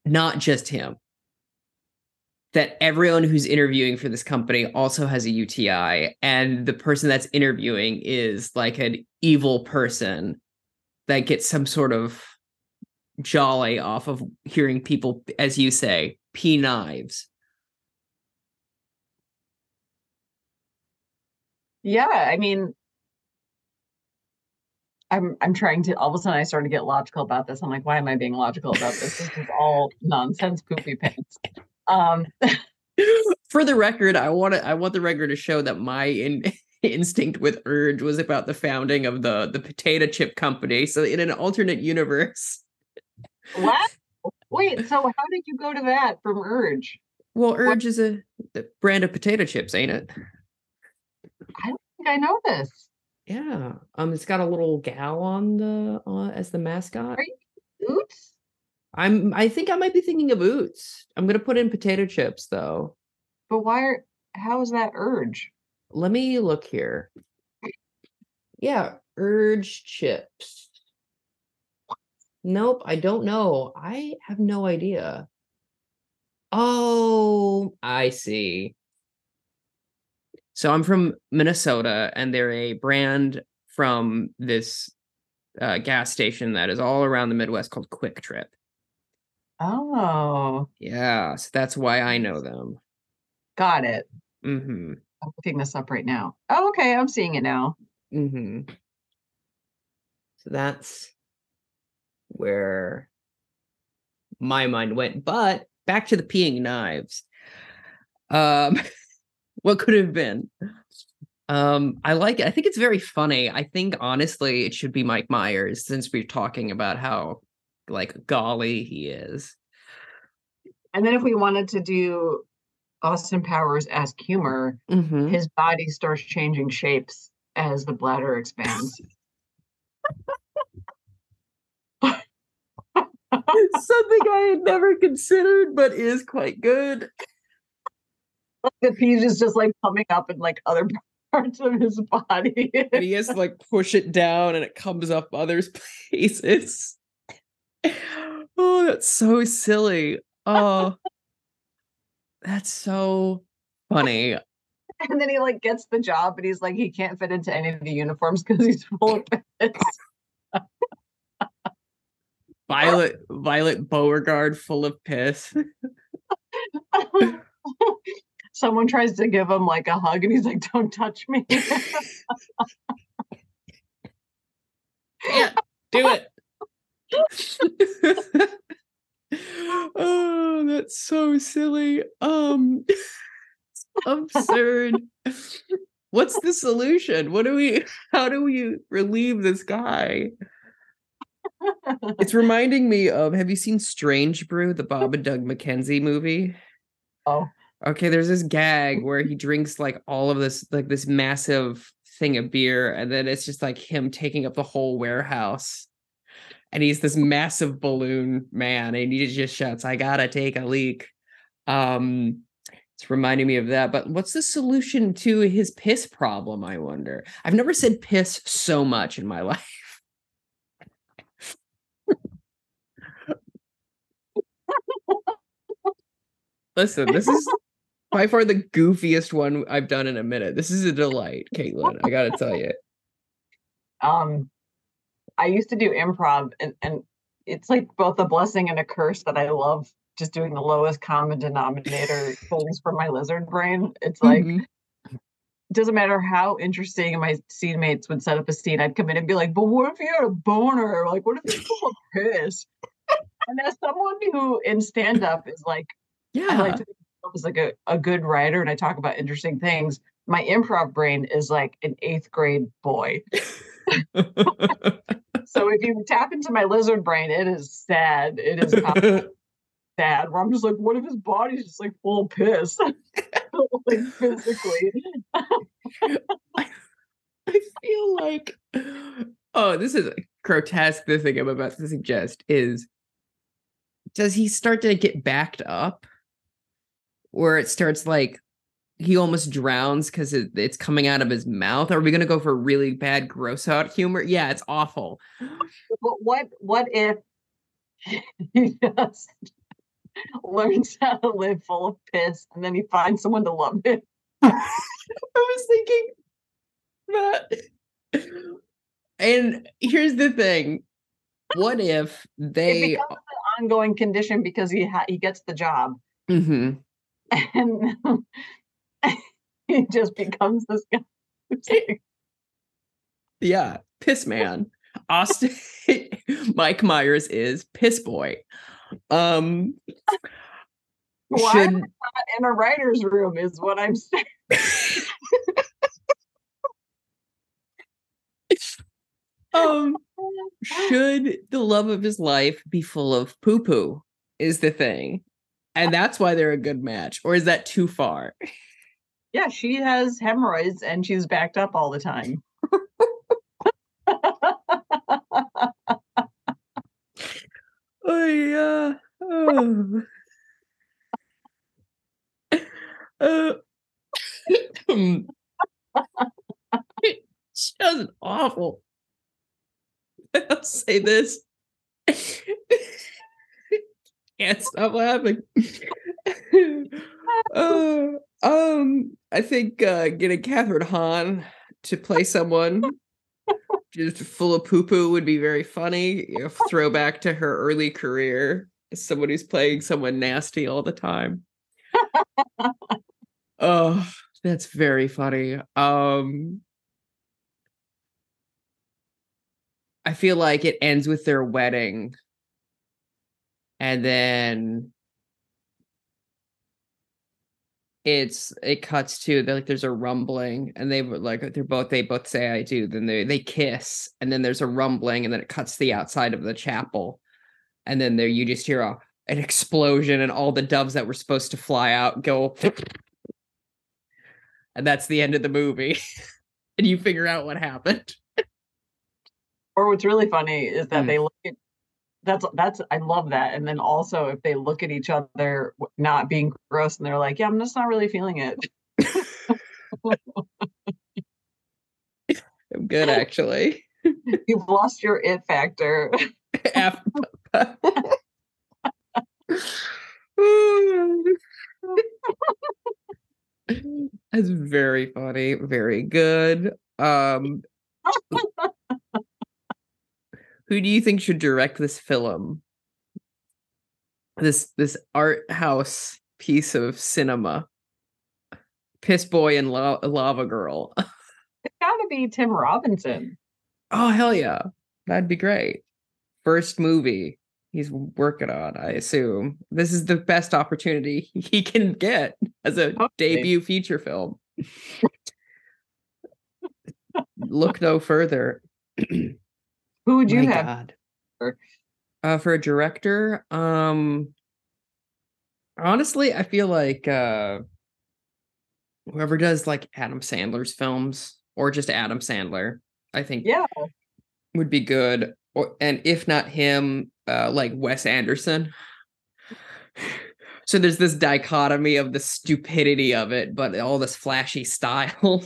not 0.06 0.40
just 0.40 0.68
him 0.68 0.98
that 2.56 2.78
everyone 2.82 3.24
who's 3.24 3.46
interviewing 3.46 3.98
for 3.98 4.08
this 4.08 4.24
company 4.24 4.66
also 4.68 5.06
has 5.06 5.26
a 5.26 5.30
UTI 5.30 6.16
and 6.22 6.66
the 6.66 6.74
person 6.74 7.10
that's 7.10 7.28
interviewing 7.34 8.02
is 8.02 8.52
like 8.56 8.80
an 8.80 9.06
evil 9.22 9.66
person 9.66 10.40
that 11.08 11.20
gets 11.20 11.48
some 11.48 11.66
sort 11.66 11.92
of 11.92 12.24
jolly 13.22 13.78
off 13.78 14.08
of 14.08 14.24
hearing 14.46 14.80
people 14.82 15.24
as 15.38 15.58
you 15.58 15.70
say 15.70 16.18
pee 16.34 16.56
knives. 16.58 17.28
Yeah, 21.84 22.08
I 22.08 22.38
mean, 22.38 22.74
I'm 25.12 25.38
I'm 25.42 25.54
trying 25.54 25.84
to 25.84 25.94
all 25.94 26.10
of 26.10 26.16
a 26.16 26.18
sudden 26.18 26.40
I 26.40 26.44
started 26.44 26.66
to 26.66 26.70
get 26.70 26.86
logical 26.86 27.24
about 27.24 27.48
this. 27.48 27.62
I'm 27.62 27.70
like, 27.70 27.86
why 27.86 27.98
am 27.98 28.08
I 28.08 28.16
being 28.16 28.34
logical 28.34 28.72
about 28.72 28.94
this? 28.94 29.18
This 29.18 29.38
is 29.38 29.48
all 29.60 29.92
nonsense, 30.02 30.62
poopy 30.62 30.96
pants. 30.96 31.38
Um, 31.88 32.26
for 33.50 33.64
the 33.64 33.76
record 33.76 34.16
i 34.16 34.30
want 34.30 34.54
to 34.54 34.66
i 34.66 34.74
want 34.74 34.94
the 34.94 35.02
record 35.02 35.28
to 35.28 35.36
show 35.36 35.62
that 35.62 35.80
my 35.80 36.06
in, 36.06 36.44
instinct 36.82 37.40
with 37.40 37.62
urge 37.66 38.02
was 38.02 38.20
about 38.20 38.48
the 38.48 38.54
founding 38.54 39.06
of 39.06 39.22
the 39.22 39.50
the 39.52 39.60
potato 39.60 40.06
chip 40.06 40.36
company 40.36 40.86
so 40.86 41.04
in 41.04 41.20
an 41.20 41.32
alternate 41.32 41.80
universe 41.80 42.64
what? 43.56 43.92
Wait, 44.50 44.88
so 44.88 45.02
how 45.02 45.24
did 45.32 45.44
you 45.46 45.58
go 45.58 45.74
to 45.74 45.82
that 45.82 46.16
from 46.24 46.42
Urge? 46.42 46.98
well 47.34 47.54
urge 47.58 47.86
is 47.86 48.00
a, 48.00 48.20
a 48.56 48.64
brand 48.82 49.04
of 49.04 49.12
potato 49.12 49.44
chips 49.46 49.76
ain't 49.76 49.92
it 49.92 50.12
I 51.64 51.68
don't 51.70 51.82
think 51.98 52.10
I 52.10 52.16
know 52.18 52.40
this. 52.46 52.90
Yeah 53.28 53.74
um 53.96 54.14
it's 54.14 54.26
got 54.26 54.40
a 54.40 54.46
little 54.46 54.78
gal 54.80 55.20
on 55.20 55.58
the 55.58 56.02
uh, 56.06 56.30
as 56.30 56.52
the 56.52 56.60
mascot. 56.60 57.18
Are 57.18 57.24
you- 57.24 57.36
Oops. 58.02 58.34
i'm 58.96 59.34
i 59.34 59.48
think 59.48 59.70
i 59.70 59.76
might 59.76 59.94
be 59.94 60.02
thinking 60.02 60.32
of 60.32 60.40
Utz. 60.40 61.04
I'm 61.16 61.28
gonna 61.28 61.40
put 61.40 61.58
in 61.58 61.70
potato 61.70 62.06
chips 62.06 62.48
though. 62.48 62.96
But 63.50 63.60
why 63.60 63.82
are 63.82 64.06
how 64.36 64.62
is 64.62 64.72
that 64.72 64.92
Urge? 64.96 65.52
let 65.92 66.12
me 66.12 66.40
look 66.40 66.64
here. 66.66 67.10
Yeah 68.60 68.96
urge 69.18 69.84
chips. 69.84 70.70
Nope 72.44 72.84
i 72.86 72.96
don't 72.96 73.26
know. 73.26 73.72
I 73.76 74.16
have 74.28 74.40
no 74.40 74.66
idea. 74.66 75.28
Oh 76.52 77.76
i 77.84 78.10
see 78.10 78.76
so 80.56 80.74
i'm 80.74 80.82
from 80.82 81.14
minnesota 81.32 82.12
and 82.16 82.34
they're 82.34 82.52
a 82.52 82.74
brand 82.74 83.44
from 83.68 84.30
this 84.40 84.90
uh, 85.62 85.78
gas 85.78 86.12
station 86.12 86.54
that 86.54 86.72
is 86.72 86.80
all 86.80 87.04
around 87.04 87.30
the 87.30 87.36
midwest 87.36 87.70
called 87.70 87.90
Kwik 87.92 88.20
Trip 88.22 88.48
Oh, 89.60 90.68
yeah 90.80 91.36
so 91.36 91.50
that's 91.54 91.78
why 91.78 92.02
i 92.02 92.18
know 92.18 92.42
them 92.42 92.80
got 93.58 93.86
it. 93.86 94.10
mm-hmm 94.44 94.94
I'm 95.24 95.32
looking 95.38 95.58
this 95.58 95.74
up 95.74 95.90
right 95.90 96.06
now. 96.06 96.36
Oh, 96.50 96.70
okay, 96.70 96.94
I'm 96.94 97.08
seeing 97.08 97.36
it 97.36 97.42
now. 97.42 97.78
hmm 98.12 98.62
So 100.38 100.50
that's 100.52 101.10
where 102.28 103.10
my 104.40 104.68
mind 104.68 104.96
went. 104.96 105.26
But 105.26 105.66
back 105.88 106.10
to 106.10 106.18
the 106.18 106.22
peeing 106.24 106.62
knives. 106.62 107.24
Um, 108.30 108.78
what 109.66 109.80
could 109.80 109.96
have 109.96 110.14
been? 110.14 110.48
Um, 111.50 111.96
I 112.06 112.14
like 112.14 112.40
it. 112.40 112.46
I 112.46 112.52
think 112.52 112.68
it's 112.68 112.78
very 112.78 113.00
funny. 113.00 113.50
I 113.50 113.64
think 113.64 113.98
honestly, 114.00 114.64
it 114.68 114.76
should 114.76 114.92
be 114.92 115.02
Mike 115.02 115.26
Myers 115.28 115.88
since 115.88 116.14
we're 116.14 116.24
talking 116.24 116.70
about 116.70 117.00
how 117.00 117.40
like 117.90 118.28
golly 118.28 118.84
he 118.84 119.08
is. 119.08 119.58
And 120.94 121.04
then 121.04 121.16
if 121.16 121.24
we 121.24 121.34
wanted 121.34 121.68
to 121.70 121.80
do 121.80 122.44
Austin 123.02 123.42
Powers 123.42 123.88
as 123.88 124.14
humor, 124.20 124.78
Mhm. 124.92 125.32
his 125.32 125.48
body 125.48 125.88
starts 125.88 126.22
changing 126.22 126.70
shapes 126.70 127.32
as 127.56 127.86
the 127.86 127.94
bladder 127.94 128.38
expands. 128.38 129.02
Something 132.04 132.22
I 133.34 134.48
had 134.52 134.62
never 134.62 134.96
considered, 134.96 135.76
but 135.76 135.92
is 135.92 136.22
quite 136.22 136.62
good. 136.62 137.10
The 138.82 138.92
pee 138.92 139.14
is 139.14 139.40
just 139.40 139.56
like 139.56 139.72
coming 139.84 140.06
up 140.10 140.30
in 140.30 140.38
like 140.40 140.62
other 140.66 140.88
parts 141.32 141.60
of 141.60 141.74
his 141.80 142.00
body. 142.02 142.72
and 142.92 143.04
he 143.04 143.12
has 143.14 143.28
to 143.28 143.34
like 143.34 143.56
push 143.70 143.96
it 143.96 144.12
down 144.12 144.56
and 144.56 144.64
it 144.64 144.76
comes 144.76 145.10
up 145.12 145.30
others' 145.34 145.70
places. 146.12 146.98
Oh, 148.58 148.86
that's 148.86 149.10
so 149.10 149.44
silly. 149.44 150.20
Oh, 150.46 150.96
that's 152.42 152.72
so 152.72 153.44
funny. 153.90 154.32
and 154.32 155.20
then 155.20 155.28
he 155.28 155.40
like 155.40 155.62
gets 155.62 155.86
the 155.92 156.00
job, 156.00 156.38
but 156.38 156.46
he's 156.46 156.62
like 156.62 156.76
he 156.76 156.90
can't 156.90 157.20
fit 157.20 157.34
into 157.34 157.54
any 157.54 157.68
of 157.70 157.82
the 157.82 157.92
uniforms 157.92 158.44
because 158.44 158.66
he's 158.66 158.86
full 158.86 159.16
of 159.16 159.24
pits. 159.60 159.80
Violet, 162.70 163.18
Violet 163.30 163.90
Beauregarde, 163.90 164.56
full 164.58 164.86
of 164.86 165.04
piss. 165.04 165.54
Someone 168.56 168.88
tries 168.88 169.18
to 169.18 169.28
give 169.28 169.50
him 169.52 169.66
like 169.66 169.90
a 169.90 170.00
hug, 170.00 170.24
and 170.24 170.32
he's 170.32 170.46
like, 170.46 170.72
"Don't 170.72 170.90
touch 170.90 171.26
me." 171.28 171.46
Can't 175.22 175.60
do 175.92 176.08
it. 176.08 176.30
oh, 179.98 180.64
that's 180.66 180.98
so 180.98 181.38
silly. 181.38 182.04
Um, 182.22 182.86
absurd. 184.08 185.02
What's 186.12 186.40
the 186.40 186.54
solution? 186.54 187.34
What 187.34 187.44
do 187.44 187.56
we? 187.56 187.84
How 188.14 188.30
do 188.30 188.42
we 188.42 188.78
relieve 188.90 189.44
this 189.44 189.64
guy? 189.64 190.30
It's 192.20 192.34
reminding 192.34 192.88
me 192.88 193.10
of. 193.10 193.34
Have 193.34 193.50
you 193.50 193.58
seen 193.58 193.80
Strange 193.80 194.48
Brew, 194.48 194.74
the 194.74 194.84
Bob 194.84 195.14
and 195.14 195.26
Doug 195.26 195.44
McKenzie 195.44 196.02
movie? 196.02 196.56
oh, 197.26 197.50
Okay, 197.86 198.10
there's 198.10 198.28
this 198.28 198.44
gag 198.44 199.04
where 199.04 199.22
he 199.22 199.36
drinks 199.36 199.80
like 199.80 200.02
all 200.08 200.32
of 200.32 200.38
this, 200.38 200.66
like 200.72 200.88
this 200.88 201.08
massive 201.08 201.92
thing 202.20 202.38
of 202.38 202.52
beer, 202.52 202.94
and 202.94 203.12
then 203.12 203.28
it's 203.28 203.46
just 203.46 203.62
like 203.62 203.78
him 203.78 204.12
taking 204.12 204.46
up 204.46 204.54
the 204.54 204.64
whole 204.64 204.98
warehouse. 204.98 205.88
And 206.72 206.84
he's 206.84 207.00
this 207.00 207.16
massive 207.16 207.80
balloon 207.80 208.48
man, 208.52 208.96
and 208.96 209.12
he 209.14 209.28
just 209.28 209.56
shouts, 209.56 209.86
I 209.86 209.96
gotta 209.96 210.28
take 210.28 210.58
a 210.58 210.66
leak. 210.66 211.08
Um, 211.68 212.42
it's 212.96 213.10
reminding 213.10 213.48
me 213.48 213.58
of 213.58 213.68
that. 213.68 213.92
But 213.92 214.10
what's 214.10 214.34
the 214.34 214.42
solution 214.42 215.14
to 215.16 215.42
his 215.42 215.72
piss 215.72 216.08
problem? 216.08 216.64
I 216.64 216.78
wonder. 216.78 217.26
I've 217.44 217.54
never 217.54 217.74
said 217.74 218.02
piss 218.02 218.42
so 218.46 218.86
much 218.86 219.20
in 219.20 219.28
my 219.28 219.42
life. 219.52 220.02
Listen, 226.76 227.12
this 227.12 227.28
is 227.28 227.48
by 228.16 228.28
far 228.28 228.46
the 228.46 228.56
goofiest 228.56 229.34
one 229.34 229.66
I've 229.70 229.90
done 229.90 230.08
in 230.08 230.16
a 230.16 230.24
minute. 230.24 230.56
This 230.56 230.72
is 230.72 230.86
a 230.86 230.94
delight, 230.94 231.50
Caitlin. 231.54 232.00
I 232.02 232.10
gotta 232.10 232.32
tell 232.32 232.56
you. 232.56 232.72
Um, 234.02 234.50
I 235.38 235.48
used 235.48 235.70
to 235.70 235.76
do 235.76 235.90
improv, 235.90 236.52
and 236.60 236.74
and 236.82 237.02
it's 237.46 237.70
like 237.70 237.88
both 237.98 238.20
a 238.20 238.26
blessing 238.26 238.70
and 238.70 238.78
a 238.78 238.84
curse 238.84 239.24
that 239.24 239.38
I 239.38 239.50
love 239.50 239.90
just 240.20 240.34
doing 240.34 240.54
the 240.54 240.62
lowest 240.62 241.02
common 241.02 241.40
denominator 241.40 242.36
things 242.50 242.80
for 242.84 242.92
my 242.92 243.08
lizard 243.08 243.48
brain. 243.48 243.94
It's 244.02 244.22
like 244.22 244.44
Mhm. 244.44 244.66
doesn't 245.72 245.96
matter 245.96 246.20
how 246.20 246.58
interesting 246.60 247.20
my 247.20 247.38
scene 247.50 247.80
mates 247.80 248.08
would 248.10 248.22
set 248.22 248.38
up 248.38 248.48
a 248.48 248.54
scene, 248.54 248.80
I'd 248.80 248.96
come 248.96 249.10
in 249.10 249.18
and 249.18 249.28
be 249.28 249.34
like, 249.34 249.54
but 249.54 249.64
what 249.64 249.92
if 249.92 250.00
you 250.00 250.14
had 250.14 250.26
a 250.26 250.30
boner? 250.30 251.08
Like, 251.08 251.26
what 251.26 251.42
if 251.44 251.56
you 251.56 251.62
full 251.62 251.90
of 251.90 251.96
piss? 252.14 252.66
And 253.48 253.60
as 253.66 253.78
someone 253.80 254.16
who 254.32 254.60
in 254.66 254.82
stand-up 254.82 255.48
is 255.48 255.64
like, 255.66 255.88
yeah. 256.34 256.48
I 256.52 256.58
like 256.58 256.76
to 256.76 256.86
think 257.26 257.34
of 257.34 257.34
myself 257.34 257.36
as 257.36 257.44
like 257.44 257.58
a, 257.58 257.74
a 257.94 257.98
good 257.98 258.24
writer 258.24 258.62
and 258.62 258.70
I 258.70 258.76
talk 258.76 258.98
about 258.98 259.18
interesting 259.18 259.60
things. 259.60 260.00
My 260.28 260.44
improv 260.44 260.94
brain 260.94 261.26
is 261.26 261.50
like 261.50 261.78
an 261.84 261.96
eighth 262.02 262.32
grade 262.32 262.68
boy. 262.84 263.24
So 265.48 265.70
if 265.70 265.82
you 265.84 266.04
tap 266.06 266.34
into 266.34 266.52
my 266.52 266.66
lizard 266.66 267.04
brain, 267.04 267.32
it 267.32 267.48
is 267.48 267.72
sad. 267.72 268.40
It 268.40 268.64
is 268.64 268.72
sad. 270.00 270.30
Where 270.30 270.42
I'm 270.42 270.52
just 270.52 270.66
like, 270.66 270.76
what 270.76 270.98
if 270.98 271.06
his 271.06 271.16
body's 271.16 271.64
just 271.64 271.80
like 271.80 271.94
full 272.02 272.24
of 272.24 272.30
piss? 272.30 272.78
like 273.86 274.04
physically. 274.18 274.92
I 275.34 276.68
feel 277.82 278.16
like 278.16 278.58
oh, 279.54 279.78
this 279.78 279.96
is 279.96 280.10
grotesque. 280.44 281.06
The 281.06 281.20
thing 281.20 281.40
I'm 281.40 281.48
about 281.48 281.78
to 281.78 281.88
suggest 281.88 282.44
is 282.50 282.88
does 284.14 284.34
he 284.34 284.50
start 284.50 284.82
to 284.82 284.96
get 284.96 285.24
backed 285.24 285.62
up? 285.66 286.06
Where 287.36 287.58
it 287.58 287.68
starts 287.68 288.08
like 288.08 288.40
he 288.98 289.18
almost 289.18 289.50
drowns 289.50 290.10
because 290.10 290.32
it, 290.34 290.52
it's 290.56 290.78
coming 290.78 291.06
out 291.06 291.22
of 291.22 291.30
his 291.30 291.46
mouth. 291.46 291.92
Are 291.92 292.00
we 292.00 292.10
gonna 292.10 292.26
go 292.26 292.40
for 292.40 292.56
really 292.56 292.94
bad 292.94 293.28
gross 293.28 293.68
out 293.68 293.92
humor? 293.92 294.22
Yeah, 294.22 294.52
it's 294.52 294.64
awful. 294.70 295.20
But 295.40 296.14
what 296.22 296.48
what 296.60 296.88
if 296.94 297.18
he 298.54 298.78
just 298.82 299.30
learns 300.46 300.98
how 301.02 301.18
to 301.18 301.28
live 301.28 301.62
full 301.66 301.88
of 301.88 301.96
piss 302.14 302.48
and 302.56 302.64
then 302.64 302.74
he 302.74 302.84
finds 302.90 303.22
someone 303.22 303.44
to 303.44 303.52
love 303.52 303.82
him? 303.84 304.02
I 304.42 304.64
was 305.36 305.66
thinking 305.68 306.08
that. 307.10 308.52
And 309.20 309.68
here's 309.82 310.16
the 310.16 310.30
thing. 310.30 310.84
What 311.56 311.82
if 311.82 312.26
It 312.38 312.54
they 312.54 312.82
becomes 312.92 313.10
an 313.12 313.64
ongoing 313.64 313.98
condition 313.98 314.42
because 314.42 314.72
he 314.72 314.88
ha- 314.88 315.06
he 315.10 315.18
gets 315.18 315.42
the 315.46 315.54
job 315.54 315.96
Mhm. 316.30 316.80
and 317.54 317.96
he 319.68 319.86
just 319.92 320.16
becomes 320.16 320.66
this 320.68 320.84
guy. 320.92 322.00
Yeah, 323.42 323.78
piss 324.02 324.26
man. 324.26 324.72
Austin 325.10 325.56
Mike 326.56 326.84
Myers 326.84 327.28
is 327.28 327.66
piss 327.74 328.00
boy. 328.00 328.38
Um 329.10 329.76
Why 331.28 331.52
should 331.52 331.74
not 331.74 331.84
in 332.40 332.46
a 332.46 332.52
writer's 332.52 333.04
room 333.04 333.38
is 333.38 333.60
what 333.60 333.80
I'm 333.80 333.96
saying. 333.96 334.26
um 339.54 339.98
should 340.64 341.38
the 341.50 341.60
love 341.60 341.90
of 341.90 342.02
his 342.02 342.20
life 342.20 342.62
be 342.70 342.82
full 342.82 343.14
of 343.14 343.40
poo 343.42 343.60
poo 343.60 344.02
is 344.40 344.60
the 344.60 344.72
thing. 344.72 345.24
And 345.76 345.94
that's 345.94 346.20
why 346.20 346.36
they're 346.36 346.52
a 346.52 346.58
good 346.58 346.84
match. 346.84 347.20
Or 347.24 347.36
is 347.36 347.46
that 347.46 347.66
too 347.66 347.88
far? 347.88 348.36
Yeah, 349.34 349.50
she 349.50 349.76
has 349.76 350.20
hemorrhoids 350.20 350.82
and 350.82 351.06
she's 351.06 351.28
backed 351.28 351.58
up 351.58 351.76
all 351.76 351.90
the 351.90 352.00
time. 352.00 352.42
Oh 358.08 358.26
yeah. 358.28 358.94
Oh. 359.22 360.04
Uh, 363.20 363.54
it's 367.02 367.74
just 367.80 368.10
awful. 368.22 368.82
I'll 370.50 370.64
say 370.64 371.00
this. 371.00 371.40
Can't 374.40 374.62
stop 374.62 374.94
laughing. 374.94 375.42
uh, 377.56 378.08
um, 378.44 379.18
I 379.32 379.42
think 379.42 379.82
uh, 379.82 380.10
getting 380.10 380.42
Kathryn 380.42 380.84
Hahn 380.84 381.46
to 381.84 381.98
play 381.98 382.24
someone 382.24 382.84
just 383.96 384.18
full 384.18 384.54
of 384.54 384.66
poo 384.66 384.84
poo 384.84 385.12
would 385.12 385.26
be 385.26 385.38
very 385.38 385.64
funny. 385.64 386.26
You 386.30 386.40
know, 386.40 386.50
throwback 386.70 387.22
to 387.22 387.34
her 387.34 387.58
early 387.58 387.90
career 387.90 388.70
as 388.92 389.04
someone 389.04 389.30
who's 389.30 389.44
playing 389.44 389.82
someone 389.82 390.20
nasty 390.20 390.68
all 390.68 390.84
the 390.84 390.92
time. 390.92 391.44
oh, 393.60 394.14
that's 394.44 394.68
very 394.68 395.08
funny. 395.08 395.60
Um, 395.76 396.62
I 400.06 400.14
feel 400.14 400.36
like 400.36 400.66
it 400.66 400.78
ends 400.82 401.08
with 401.08 401.26
their 401.26 401.44
wedding, 401.44 402.16
and 403.86 404.04
then 404.04 404.92
it's 408.04 408.52
it 408.64 408.82
cuts 408.82 409.20
to 409.20 409.44
they're 409.44 409.54
like 409.54 409.68
there's 409.68 409.84
a 409.84 409.92
rumbling 409.92 410.74
and 410.76 410.92
they 410.92 411.04
like 411.04 411.54
they're 411.54 411.64
both 411.64 411.90
they 411.90 412.02
both 412.02 412.28
say 412.28 412.50
I 412.50 412.64
do. 412.64 412.88
Then 412.88 413.06
they 413.06 413.26
they 413.26 413.38
kiss 413.38 414.10
and 414.20 414.32
then 414.32 414.42
there's 414.42 414.62
a 414.62 414.68
rumbling 414.68 415.24
and 415.24 415.32
then 415.32 415.40
it 415.40 415.50
cuts 415.50 415.74
to 415.74 415.80
the 415.80 415.94
outside 415.94 416.34
of 416.34 416.42
the 416.42 416.56
chapel. 416.56 417.20
And 417.86 418.02
then 418.02 418.16
there 418.16 418.28
you 418.28 418.44
just 418.44 418.66
hear 418.66 418.82
a, 418.82 418.98
an 419.28 419.38
explosion 419.38 420.20
and 420.20 420.32
all 420.32 420.52
the 420.52 420.64
doves 420.64 420.96
that 420.96 421.06
were 421.06 421.14
supposed 421.14 421.52
to 421.52 421.58
fly 421.58 421.92
out 421.92 422.24
go 422.24 422.56
and 424.76 424.88
that's 424.88 425.06
the 425.06 425.22
end 425.22 425.36
of 425.36 425.44
the 425.44 425.50
movie. 425.50 426.00
And 426.78 426.86
you 426.86 426.98
figure 426.98 427.26
out 427.26 427.46
what 427.46 427.56
happened. 427.56 428.14
Or 429.78 429.88
what's 429.88 430.04
really 430.04 430.30
funny 430.30 430.66
is 430.66 430.88
that 430.88 431.06
Mm. 431.06 431.08
they 431.08 431.20
look 431.20 431.34
at 431.46 431.54
that's 432.26 432.46
that's 432.54 432.82
I 432.92 432.98
love 432.98 433.30
that. 433.30 433.54
And 433.54 433.68
then 433.68 433.80
also 433.80 434.28
if 434.28 434.42
they 434.42 434.56
look 434.56 434.84
at 434.84 434.92
each 434.92 435.10
other 435.10 435.74
not 435.98 436.30
being 436.30 436.52
gross 436.70 436.98
and 436.98 437.06
they're 437.06 437.20
like, 437.20 437.40
yeah, 437.40 437.48
I'm 437.48 437.60
just 437.60 437.76
not 437.76 437.88
really 437.88 438.08
feeling 438.08 438.38
it. 438.38 438.60
I'm 442.74 442.88
good 442.88 443.10
actually 443.10 443.86
You've 444.48 444.68
lost 444.68 445.04
your 445.04 445.22
it 445.24 445.42
factor. 445.48 446.12
That's 454.32 454.50
very 454.50 455.08
funny, 455.08 455.54
very 455.56 456.04
good. 456.04 456.74
Um 457.00 457.64
who 460.68 460.82
do 460.82 460.90
you 460.90 461.02
think 461.02 461.22
should 461.22 461.40
direct 461.40 461.78
this 461.78 462.00
film? 462.00 462.62
This 464.38 464.72
this 464.78 464.98
art 465.14 465.50
house 465.50 466.20
piece 466.40 466.76
of 466.76 467.00
cinema. 467.00 467.68
Piss 469.02 469.26
Boy 469.26 469.58
and 469.58 469.72
La- 469.72 470.00
Lava 470.04 470.46
Girl. 470.46 470.94
It's 471.64 471.76
gotta 471.82 472.06
be 472.12 472.28
Tim 472.28 472.52
Robinson. 472.52 473.40
Oh 473.90 474.10
hell 474.10 474.36
yeah. 474.36 474.62
That'd 475.08 475.28
be 475.28 475.36
great. 475.36 475.82
First 476.44 476.80
movie 476.80 477.40
he's 477.76 477.92
working 477.92 478.50
on, 478.50 478.78
I 478.78 478.92
assume. 478.92 479.58
This 479.70 479.92
is 479.92 480.06
the 480.06 480.16
best 480.16 480.54
opportunity 480.54 481.30
he 481.34 481.62
can 481.62 481.94
get 481.94 482.38
as 482.64 482.78
a 482.78 482.96
debut 483.18 483.62
feature 483.62 484.00
film. 484.00 484.40
Look 487.38 487.82
no 487.82 488.00
further. 488.00 488.62
Who 490.06 490.18
would 490.18 490.32
you 490.32 490.44
My 490.44 490.52
have? 490.54 490.66
God. 490.66 490.94
for- 491.40 491.58
Uh, 492.24 492.38
for 492.40 492.54
a 492.54 492.62
director, 492.62 493.46
um, 493.52 494.34
honestly, 495.78 496.34
I 496.34 496.44
feel 496.44 496.68
like 496.68 497.08
uh, 497.08 497.60
whoever 499.12 499.38
does 499.38 499.68
like 499.68 499.90
Adam 499.96 500.22
Sandler's 500.22 500.74
films, 500.74 501.38
or 501.56 501.70
just 501.72 501.90
Adam 501.90 502.20
Sandler. 502.20 502.80
I 503.14 503.24
think 503.24 503.46
Yeah. 503.46 503.66
would 504.56 504.70
be 504.70 504.80
good. 504.82 505.34
Or 505.54 505.76
and 505.80 506.02
if 506.04 506.28
not 506.28 506.48
him, 506.50 507.12
uh, 507.28 507.50
like 507.52 507.72
Wes 507.76 508.06
Anderson. 508.06 508.74
So 510.68 510.80
there's 510.80 510.98
this 510.98 511.14
dichotomy 511.14 511.96
of 511.98 512.12
the 512.12 512.20
stupidity 512.20 513.14
of 513.14 513.32
it, 513.32 513.54
but 513.56 513.78
all 513.80 514.00
this 514.00 514.16
flashy 514.16 514.64
style. 514.78 515.44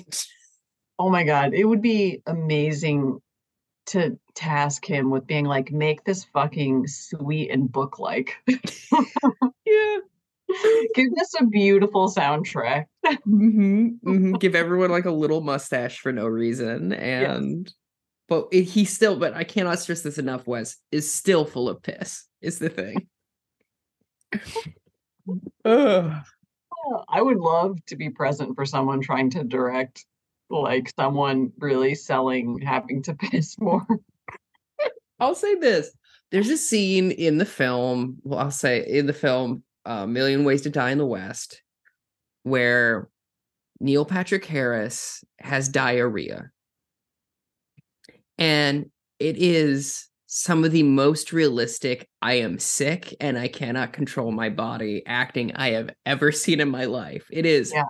Oh 0.97 1.09
my 1.09 1.23
God. 1.25 1.53
It 1.53 1.65
would 1.65 1.81
be 1.81 2.21
amazing 2.25 3.19
to 3.89 4.17
task 4.35 4.85
him 4.85 5.09
with 5.09 5.27
being 5.27 5.45
like, 5.45 5.71
make 5.71 6.03
this 6.03 6.23
fucking 6.25 6.87
sweet 6.87 7.49
and 7.49 7.71
book 7.71 7.99
like. 7.99 8.35
yeah. 8.47 9.97
Give 10.95 11.13
this 11.15 11.33
a 11.39 11.45
beautiful 11.45 12.09
soundtrack. 12.09 12.85
hmm 13.23 14.33
Give 14.39 14.55
everyone 14.55 14.89
like 14.89 15.05
a 15.05 15.11
little 15.11 15.41
mustache 15.41 15.99
for 15.99 16.11
no 16.11 16.25
reason, 16.25 16.93
and 16.93 17.71
but 18.27 18.47
it, 18.51 18.63
he 18.63 18.85
still. 18.85 19.15
But 19.15 19.35
I 19.35 19.43
cannot 19.43 19.79
stress 19.79 20.01
this 20.01 20.17
enough. 20.17 20.47
Wes 20.47 20.77
is 20.91 21.11
still 21.11 21.45
full 21.45 21.69
of 21.69 21.83
piss. 21.83 22.25
Is 22.41 22.57
the 22.57 22.69
thing. 22.69 23.07
Ugh. 25.65 26.23
Oh, 26.85 27.03
I 27.07 27.21
would 27.21 27.37
love 27.37 27.77
to 27.87 27.95
be 27.95 28.09
present 28.09 28.55
for 28.55 28.65
someone 28.65 29.01
trying 29.01 29.29
to 29.31 29.43
direct 29.43 30.05
like 30.49 30.91
someone 30.97 31.51
really 31.59 31.95
selling 31.95 32.59
having 32.59 33.01
to 33.03 33.13
piss 33.31 33.59
more. 33.59 33.85
I'll 35.19 35.35
say 35.35 35.55
this. 35.55 35.91
There's 36.31 36.49
a 36.49 36.57
scene 36.57 37.11
in 37.11 37.37
the 37.37 37.45
film, 37.45 38.17
well, 38.23 38.39
I'll 38.39 38.51
say 38.51 38.85
in 38.87 39.07
the 39.07 39.13
film, 39.13 39.63
uh, 39.85 40.05
Million 40.05 40.43
Ways 40.43 40.61
to 40.63 40.69
Die 40.69 40.91
in 40.91 40.97
the 40.99 41.05
West, 41.05 41.61
where 42.43 43.09
Neil 43.79 44.05
Patrick 44.05 44.45
Harris 44.45 45.23
has 45.39 45.69
diarrhea. 45.69 46.51
And 48.37 48.89
it 49.19 49.37
is 49.37 50.07
some 50.27 50.63
of 50.63 50.71
the 50.71 50.83
most 50.83 51.33
realistic, 51.33 52.07
I 52.21 52.33
am 52.35 52.59
sick 52.59 53.15
and 53.19 53.37
I 53.37 53.47
cannot 53.47 53.93
control 53.93 54.31
my 54.31 54.49
body 54.49 55.01
acting 55.07 55.55
I 55.55 55.71
have 55.71 55.89
ever 56.05 56.31
seen 56.31 56.59
in 56.59 56.69
my 56.69 56.85
life. 56.85 57.27
It 57.31 57.47
is 57.47 57.73
Yeah. 57.73 57.83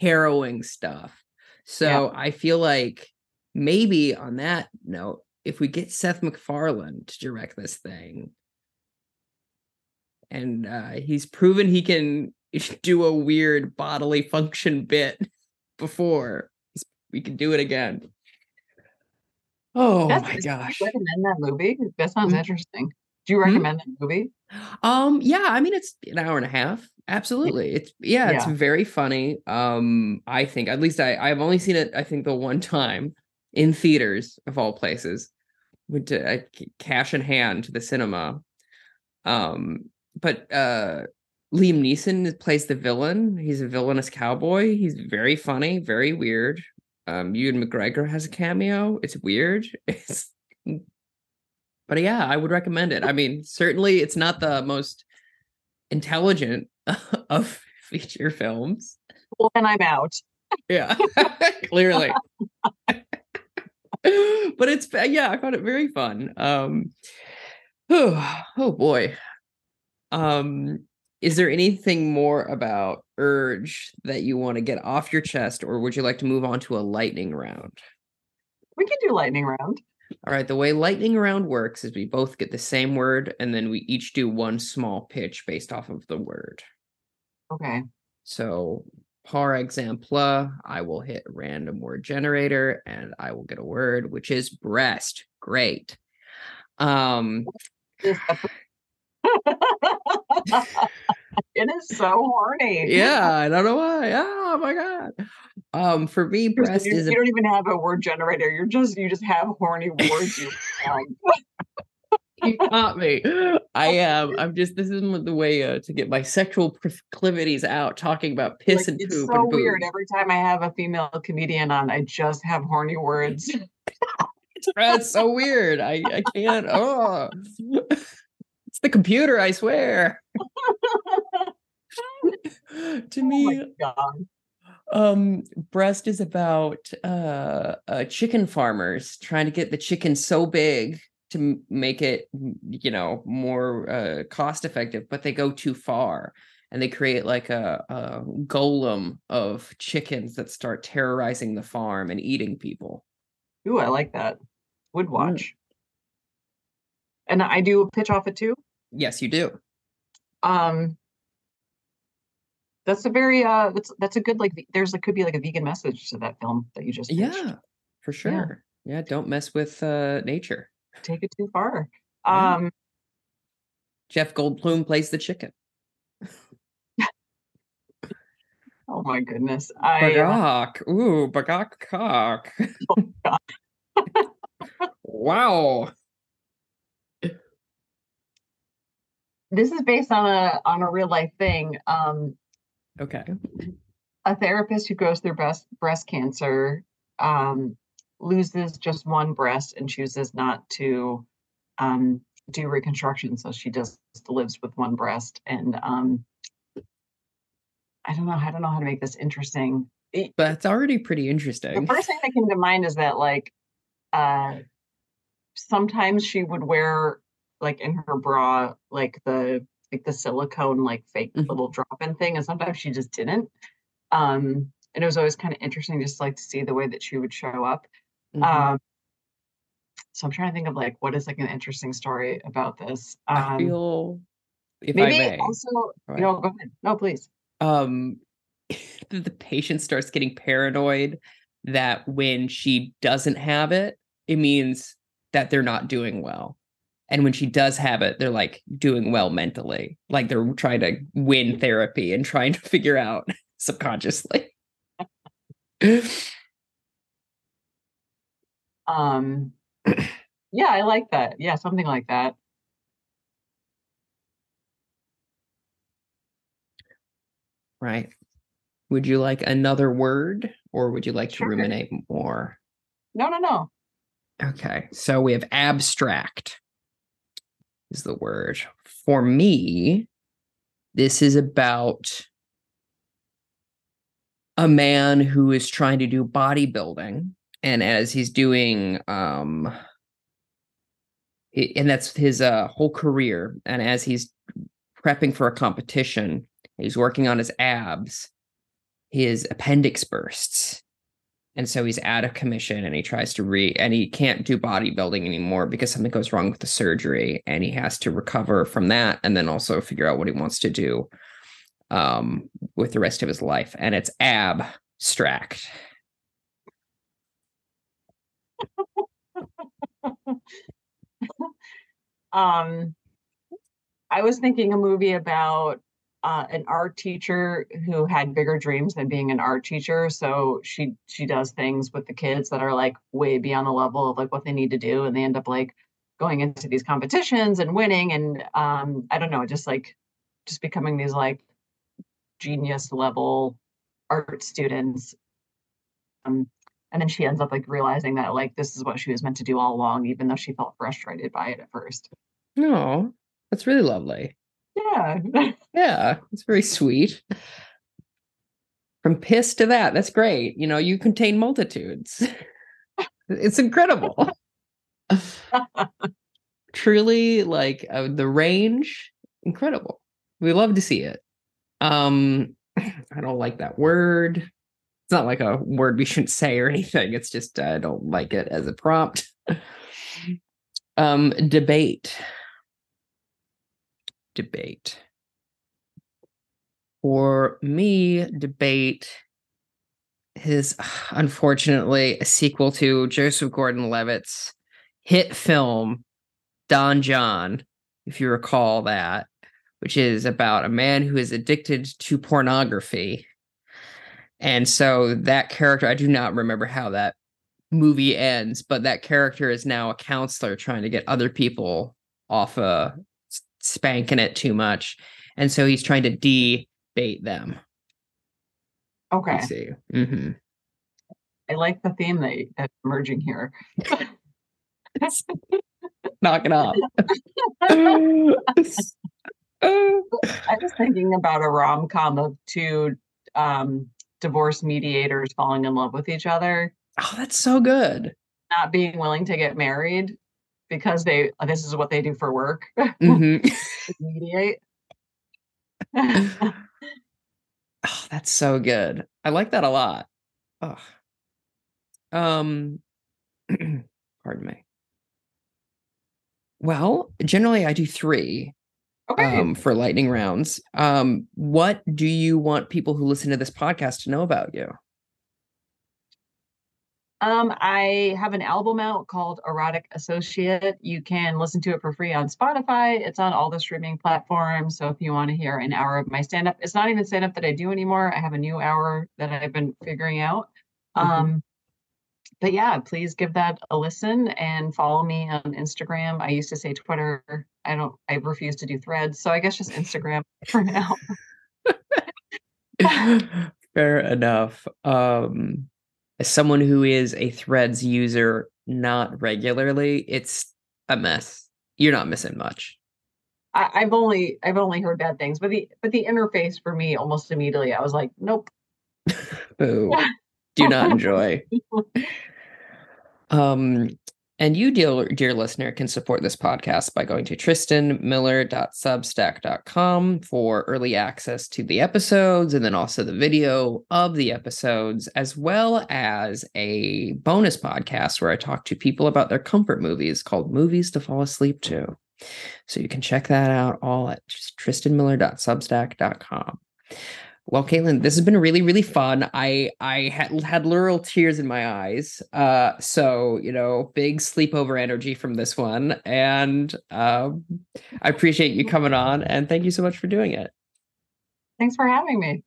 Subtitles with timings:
[0.00, 1.22] harrowing stuff.
[1.66, 3.08] So I feel like
[3.54, 8.30] maybe on that note, if we get Seth MacFarlane to direct this thing,
[10.30, 12.32] and uh, he's proven he can
[12.82, 15.18] do a weird bodily function bit
[15.78, 16.50] before,
[17.12, 18.10] we can do it again.
[19.74, 20.80] Oh That's- my do you gosh.
[20.80, 21.78] recommend that movie?
[21.98, 22.38] That sounds Hmm?
[22.38, 22.90] interesting.
[23.26, 23.44] Do you Hmm?
[23.48, 24.30] recommend that movie?
[24.82, 26.88] Um, yeah, I mean it's an hour and a half.
[27.08, 27.74] Absolutely.
[27.74, 29.38] It's yeah, it's very funny.
[29.46, 33.14] Um, I think at least I I've only seen it, I think the one time
[33.52, 35.30] in theaters of all places.
[35.88, 36.38] Went to uh,
[36.80, 38.40] cash in hand to the cinema.
[39.24, 39.90] Um,
[40.20, 41.02] but uh
[41.54, 43.36] Liam Neeson plays the villain.
[43.36, 44.76] He's a villainous cowboy.
[44.76, 46.60] He's very funny, very weird.
[47.06, 48.98] Um, Ewan McGregor has a cameo.
[49.02, 49.66] It's weird.
[49.86, 50.32] It's
[51.88, 53.04] but yeah, I would recommend it.
[53.04, 55.04] I mean, certainly it's not the most
[55.92, 56.66] intelligent
[57.30, 58.98] of feature films.
[59.38, 60.12] Well, then I'm out.
[60.68, 60.96] Yeah,
[61.68, 62.10] clearly.
[62.86, 63.04] but
[64.02, 66.32] it's yeah, I found it very fun.
[66.36, 66.92] Um,
[67.90, 69.16] oh, oh boy.
[70.12, 70.86] Um,
[71.20, 75.80] is there anything more about Urge that you want to get off your chest, or
[75.80, 77.72] would you like to move on to a lightning round?
[78.76, 79.80] We can do lightning round.
[80.26, 83.52] All right, the way lightning round works is we both get the same word and
[83.52, 86.62] then we each do one small pitch based off of the word.
[87.50, 87.82] Okay.
[88.24, 88.84] So,
[89.24, 94.30] par exemple, I will hit random word generator and I will get a word which
[94.30, 95.24] is breast.
[95.40, 95.96] Great.
[96.78, 97.46] Um
[98.04, 98.18] it
[101.54, 102.84] is so horny.
[102.88, 104.12] yeah, I don't know why.
[104.14, 105.12] Oh my god.
[105.72, 108.48] Um for me breast you, is you a, don't even have a word generator.
[108.48, 110.38] You're just you just have horny words.
[110.38, 110.50] You
[112.42, 113.22] you got me.
[113.74, 114.38] I am.
[114.38, 114.76] I'm just.
[114.76, 117.96] This is the way uh, to get my sexual proclivities out.
[117.96, 119.82] Talking about piss like, and it's poop so and weird.
[119.82, 123.54] Every time I have a female comedian on, I just have horny words.
[124.76, 125.80] That's so weird.
[125.80, 126.66] I I can't.
[126.68, 129.38] Oh, it's the computer.
[129.40, 130.22] I swear.
[133.10, 134.26] to oh me, god.
[134.92, 141.00] um, breast is about uh, uh chicken farmers trying to get the chicken so big
[141.30, 142.28] to make it,
[142.70, 146.32] you know, more uh cost effective, but they go too far.
[146.72, 152.20] And they create like a, a golem of chickens that start terrorizing the farm and
[152.20, 153.04] eating people.
[153.68, 154.34] Ooh, I like that.
[154.34, 154.46] Mm.
[154.94, 155.54] Would watch.
[157.28, 158.54] And I do pitch off it too.
[158.90, 159.60] Yes, you do.
[160.42, 160.96] Um
[162.84, 165.40] that's a very uh that's that's a good like there's like could be like a
[165.40, 167.20] vegan message to that film that you just pitched.
[167.20, 167.54] Yeah,
[168.00, 168.64] for sure.
[168.84, 170.70] Yeah, don't mess with uh nature.
[171.02, 171.88] Take it too far.
[172.24, 172.70] Um
[174.08, 175.52] Jeff Goldblum plays the chicken.
[178.88, 179.70] oh my goodness.
[179.80, 182.52] I uh, Ooh, bagak cock.
[183.24, 183.38] God.
[185.02, 185.92] wow.
[189.50, 191.78] this is based on a on a real life thing.
[191.86, 192.36] Um
[193.00, 193.24] Okay.
[194.24, 196.82] a therapist who goes through breast breast cancer
[197.18, 197.76] um,
[198.20, 201.26] loses just one breast and chooses not to
[201.78, 203.98] um, do reconstruction, so she just
[204.28, 205.40] lives with one breast.
[205.46, 206.24] And um,
[208.04, 208.32] I don't know.
[208.32, 209.90] I don't know how to make this interesting.
[210.12, 211.80] It- But it's already pretty interesting.
[211.80, 213.52] the first thing that came to mind is that like
[214.12, 214.60] uh,
[215.54, 217.20] sometimes she would wear
[217.60, 221.48] like in her bra like the like the silicone like fake Mhm.
[221.48, 223.50] little drop-in thing, and sometimes she just didn't.
[224.12, 227.02] Um, and it was always kind of interesting just like to see the way that
[227.02, 227.86] she would show up.
[228.34, 228.42] Mhm.
[228.44, 228.78] Um,
[230.12, 233.16] so I'm trying to think of like what is like an interesting story about this.
[233.28, 234.20] I Um, feel,
[234.82, 235.68] if I maybe may, also,
[236.08, 236.20] ahead.
[236.22, 236.70] no, go ahead.
[236.82, 237.28] No, please.
[237.60, 238.18] um,
[239.10, 241.18] the patient starts getting paranoid
[241.64, 244.96] that when she doesn't have it, it means
[245.32, 246.56] that they're not doing well.
[247.08, 250.96] And when she does have it, they're like doing well mentally, like they're trying to
[251.14, 254.48] win therapy and trying to figure out subconsciously.
[258.86, 259.52] Um,
[260.52, 261.36] yeah, I like that.
[261.38, 262.34] Yeah, something like that.
[267.80, 268.08] right.
[268.90, 271.48] Would you like another word or would you like to Sure.
[271.48, 272.58] ruminate more?
[273.14, 273.70] No, no, no.
[274.42, 276.60] Okay, so we have abstract
[277.90, 278.58] is the word.
[279.04, 280.08] For me,
[280.94, 282.26] this is about
[284.56, 287.30] a man who is trying to do bodybuilding
[287.62, 289.72] and as he's doing um
[291.76, 294.30] and that's his uh whole career and as he's
[295.04, 296.46] prepping for a competition
[296.78, 298.28] he's working on his abs
[299.10, 300.82] his appendix bursts
[301.56, 304.58] and so he's out of commission and he tries to re and he can't do
[304.58, 308.88] bodybuilding anymore because something goes wrong with the surgery and he has to recover from
[308.88, 311.08] that and then also figure out what he wants to do
[311.90, 315.66] um with the rest of his life and it's abstract
[322.32, 322.94] Um,
[324.10, 325.80] I was thinking a movie about
[326.22, 330.10] uh, an art teacher who had bigger dreams than being an art teacher.
[330.10, 334.10] So she she does things with the kids that are like way beyond the level
[334.10, 335.74] of like what they need to do, and they end up like
[336.18, 338.12] going into these competitions and winning.
[338.12, 339.96] And um, I don't know, just like
[340.46, 341.44] just becoming these like
[342.38, 343.56] genius level
[344.10, 345.14] art students.
[346.24, 346.48] Um,
[346.92, 349.36] and then she ends up like realizing that like this is what she was meant
[349.38, 352.08] to do all along, even though she felt frustrated by it at first.
[352.56, 353.12] no
[353.50, 354.36] that's really lovely.
[354.74, 355.18] Yeah.
[355.74, 357.22] yeah it's very sweet.
[359.02, 360.56] From piss to that that's great.
[360.56, 362.26] You know you contain multitudes.
[363.28, 364.30] It's incredible.
[366.72, 369.10] Truly like uh, the range
[369.42, 370.00] incredible.
[370.38, 371.20] We love to see it.
[371.80, 374.48] Um i don't like that word
[375.06, 377.12] it's not like a word we shouldn't say or anything.
[377.12, 379.28] It's just i don't like it as a prompt.
[380.98, 382.16] Um debate.
[384.34, 384.98] Debate.
[387.02, 389.06] For me debate
[390.44, 390.74] is
[391.10, 394.54] unfortunately a sequel to joseph gordon-levitt's
[395.02, 396.02] hit film
[396.68, 397.62] don jon
[398.06, 399.26] if you recall that
[399.80, 403.26] which is about a man who is addicted to pornography
[404.40, 407.14] and so that character i do not remember how that
[407.70, 411.96] movie ends but that character is now a counselor trying to get other people
[412.30, 412.92] off of
[413.60, 414.96] spanking it too much
[415.36, 417.58] and so he's trying to debate them
[419.12, 419.32] Okay.
[419.32, 419.68] I see.
[419.92, 420.30] hmm
[421.48, 423.52] I like the theme that that's emerging here.
[426.20, 426.74] Knock it off.
[427.60, 428.34] I
[429.62, 432.96] was thinking about a rom com of two
[433.36, 433.88] um,
[434.20, 438.14] divorce mediators falling in love with each other, oh, that's so good.
[438.56, 440.16] not being willing to get married
[440.68, 442.62] because they this is what they do for work
[443.02, 443.48] Mhm.
[444.00, 444.58] mediate.
[445.96, 446.52] oh,
[448.10, 449.06] that's so good.
[449.24, 450.06] I like that a lot.
[450.62, 450.78] Oh.
[452.12, 452.80] Um,
[453.48, 454.64] pardon me.
[456.60, 458.54] Well, generally I do three
[459.10, 459.38] okay.
[459.38, 460.60] um, for lightning rounds.
[460.74, 464.72] Um, what do you want people who listen to this podcast to know about you?
[467.22, 470.76] Um, I have an album out called Erotic Associate.
[470.82, 473.00] You can listen to it for free on Spotify.
[473.00, 474.76] It's on all the streaming platforms.
[474.76, 477.06] So if you want to hear an hour of my stand up, it's not even
[477.06, 478.14] stand up that I do anymore.
[478.14, 480.50] I have a new hour that I've been figuring out.
[480.96, 481.02] Mhm.
[481.02, 481.42] Um,
[482.40, 486.20] but yeah, please give that a listen and follow me on Instagram.
[486.20, 487.46] I used to say Twitter.
[487.64, 489.20] I don't, I refuse to do threads.
[489.20, 490.96] So I guess just Instagram for now.
[493.74, 494.66] Fair enough.
[494.84, 495.68] Um,
[496.18, 500.52] as someone who is a Threads user, not regularly, it's
[500.88, 501.48] a mess.
[501.76, 502.78] You're not missing much.
[503.54, 506.96] I, I've only, I've only heard bad things, but the, but the interface for me
[506.96, 508.50] almost immediately, I was like, nope.
[509.58, 509.92] Boo.
[510.56, 511.42] Do not enjoy.
[513.30, 513.98] Um,
[514.38, 520.94] And you, dear, dear listener, can support this podcast by going to tristanmiller.substack.com for early
[520.94, 526.44] access to the episodes and then also the video of the episodes, as well as
[526.54, 531.00] a bonus podcast where I talk to people about their comfort movies called Movies to
[531.00, 531.96] Fall Asleep To.
[532.66, 536.58] So you can check that out all at tristanmiller.substack.com.
[537.48, 539.30] Well, Caitlin, this has been really, really fun.
[539.32, 542.20] I I had had literal tears in my eyes.
[542.32, 547.44] Uh, so you know, big sleepover energy from this one, and um,
[548.02, 550.50] I appreciate you coming on, and thank you so much for doing it.
[551.58, 552.42] Thanks for having me.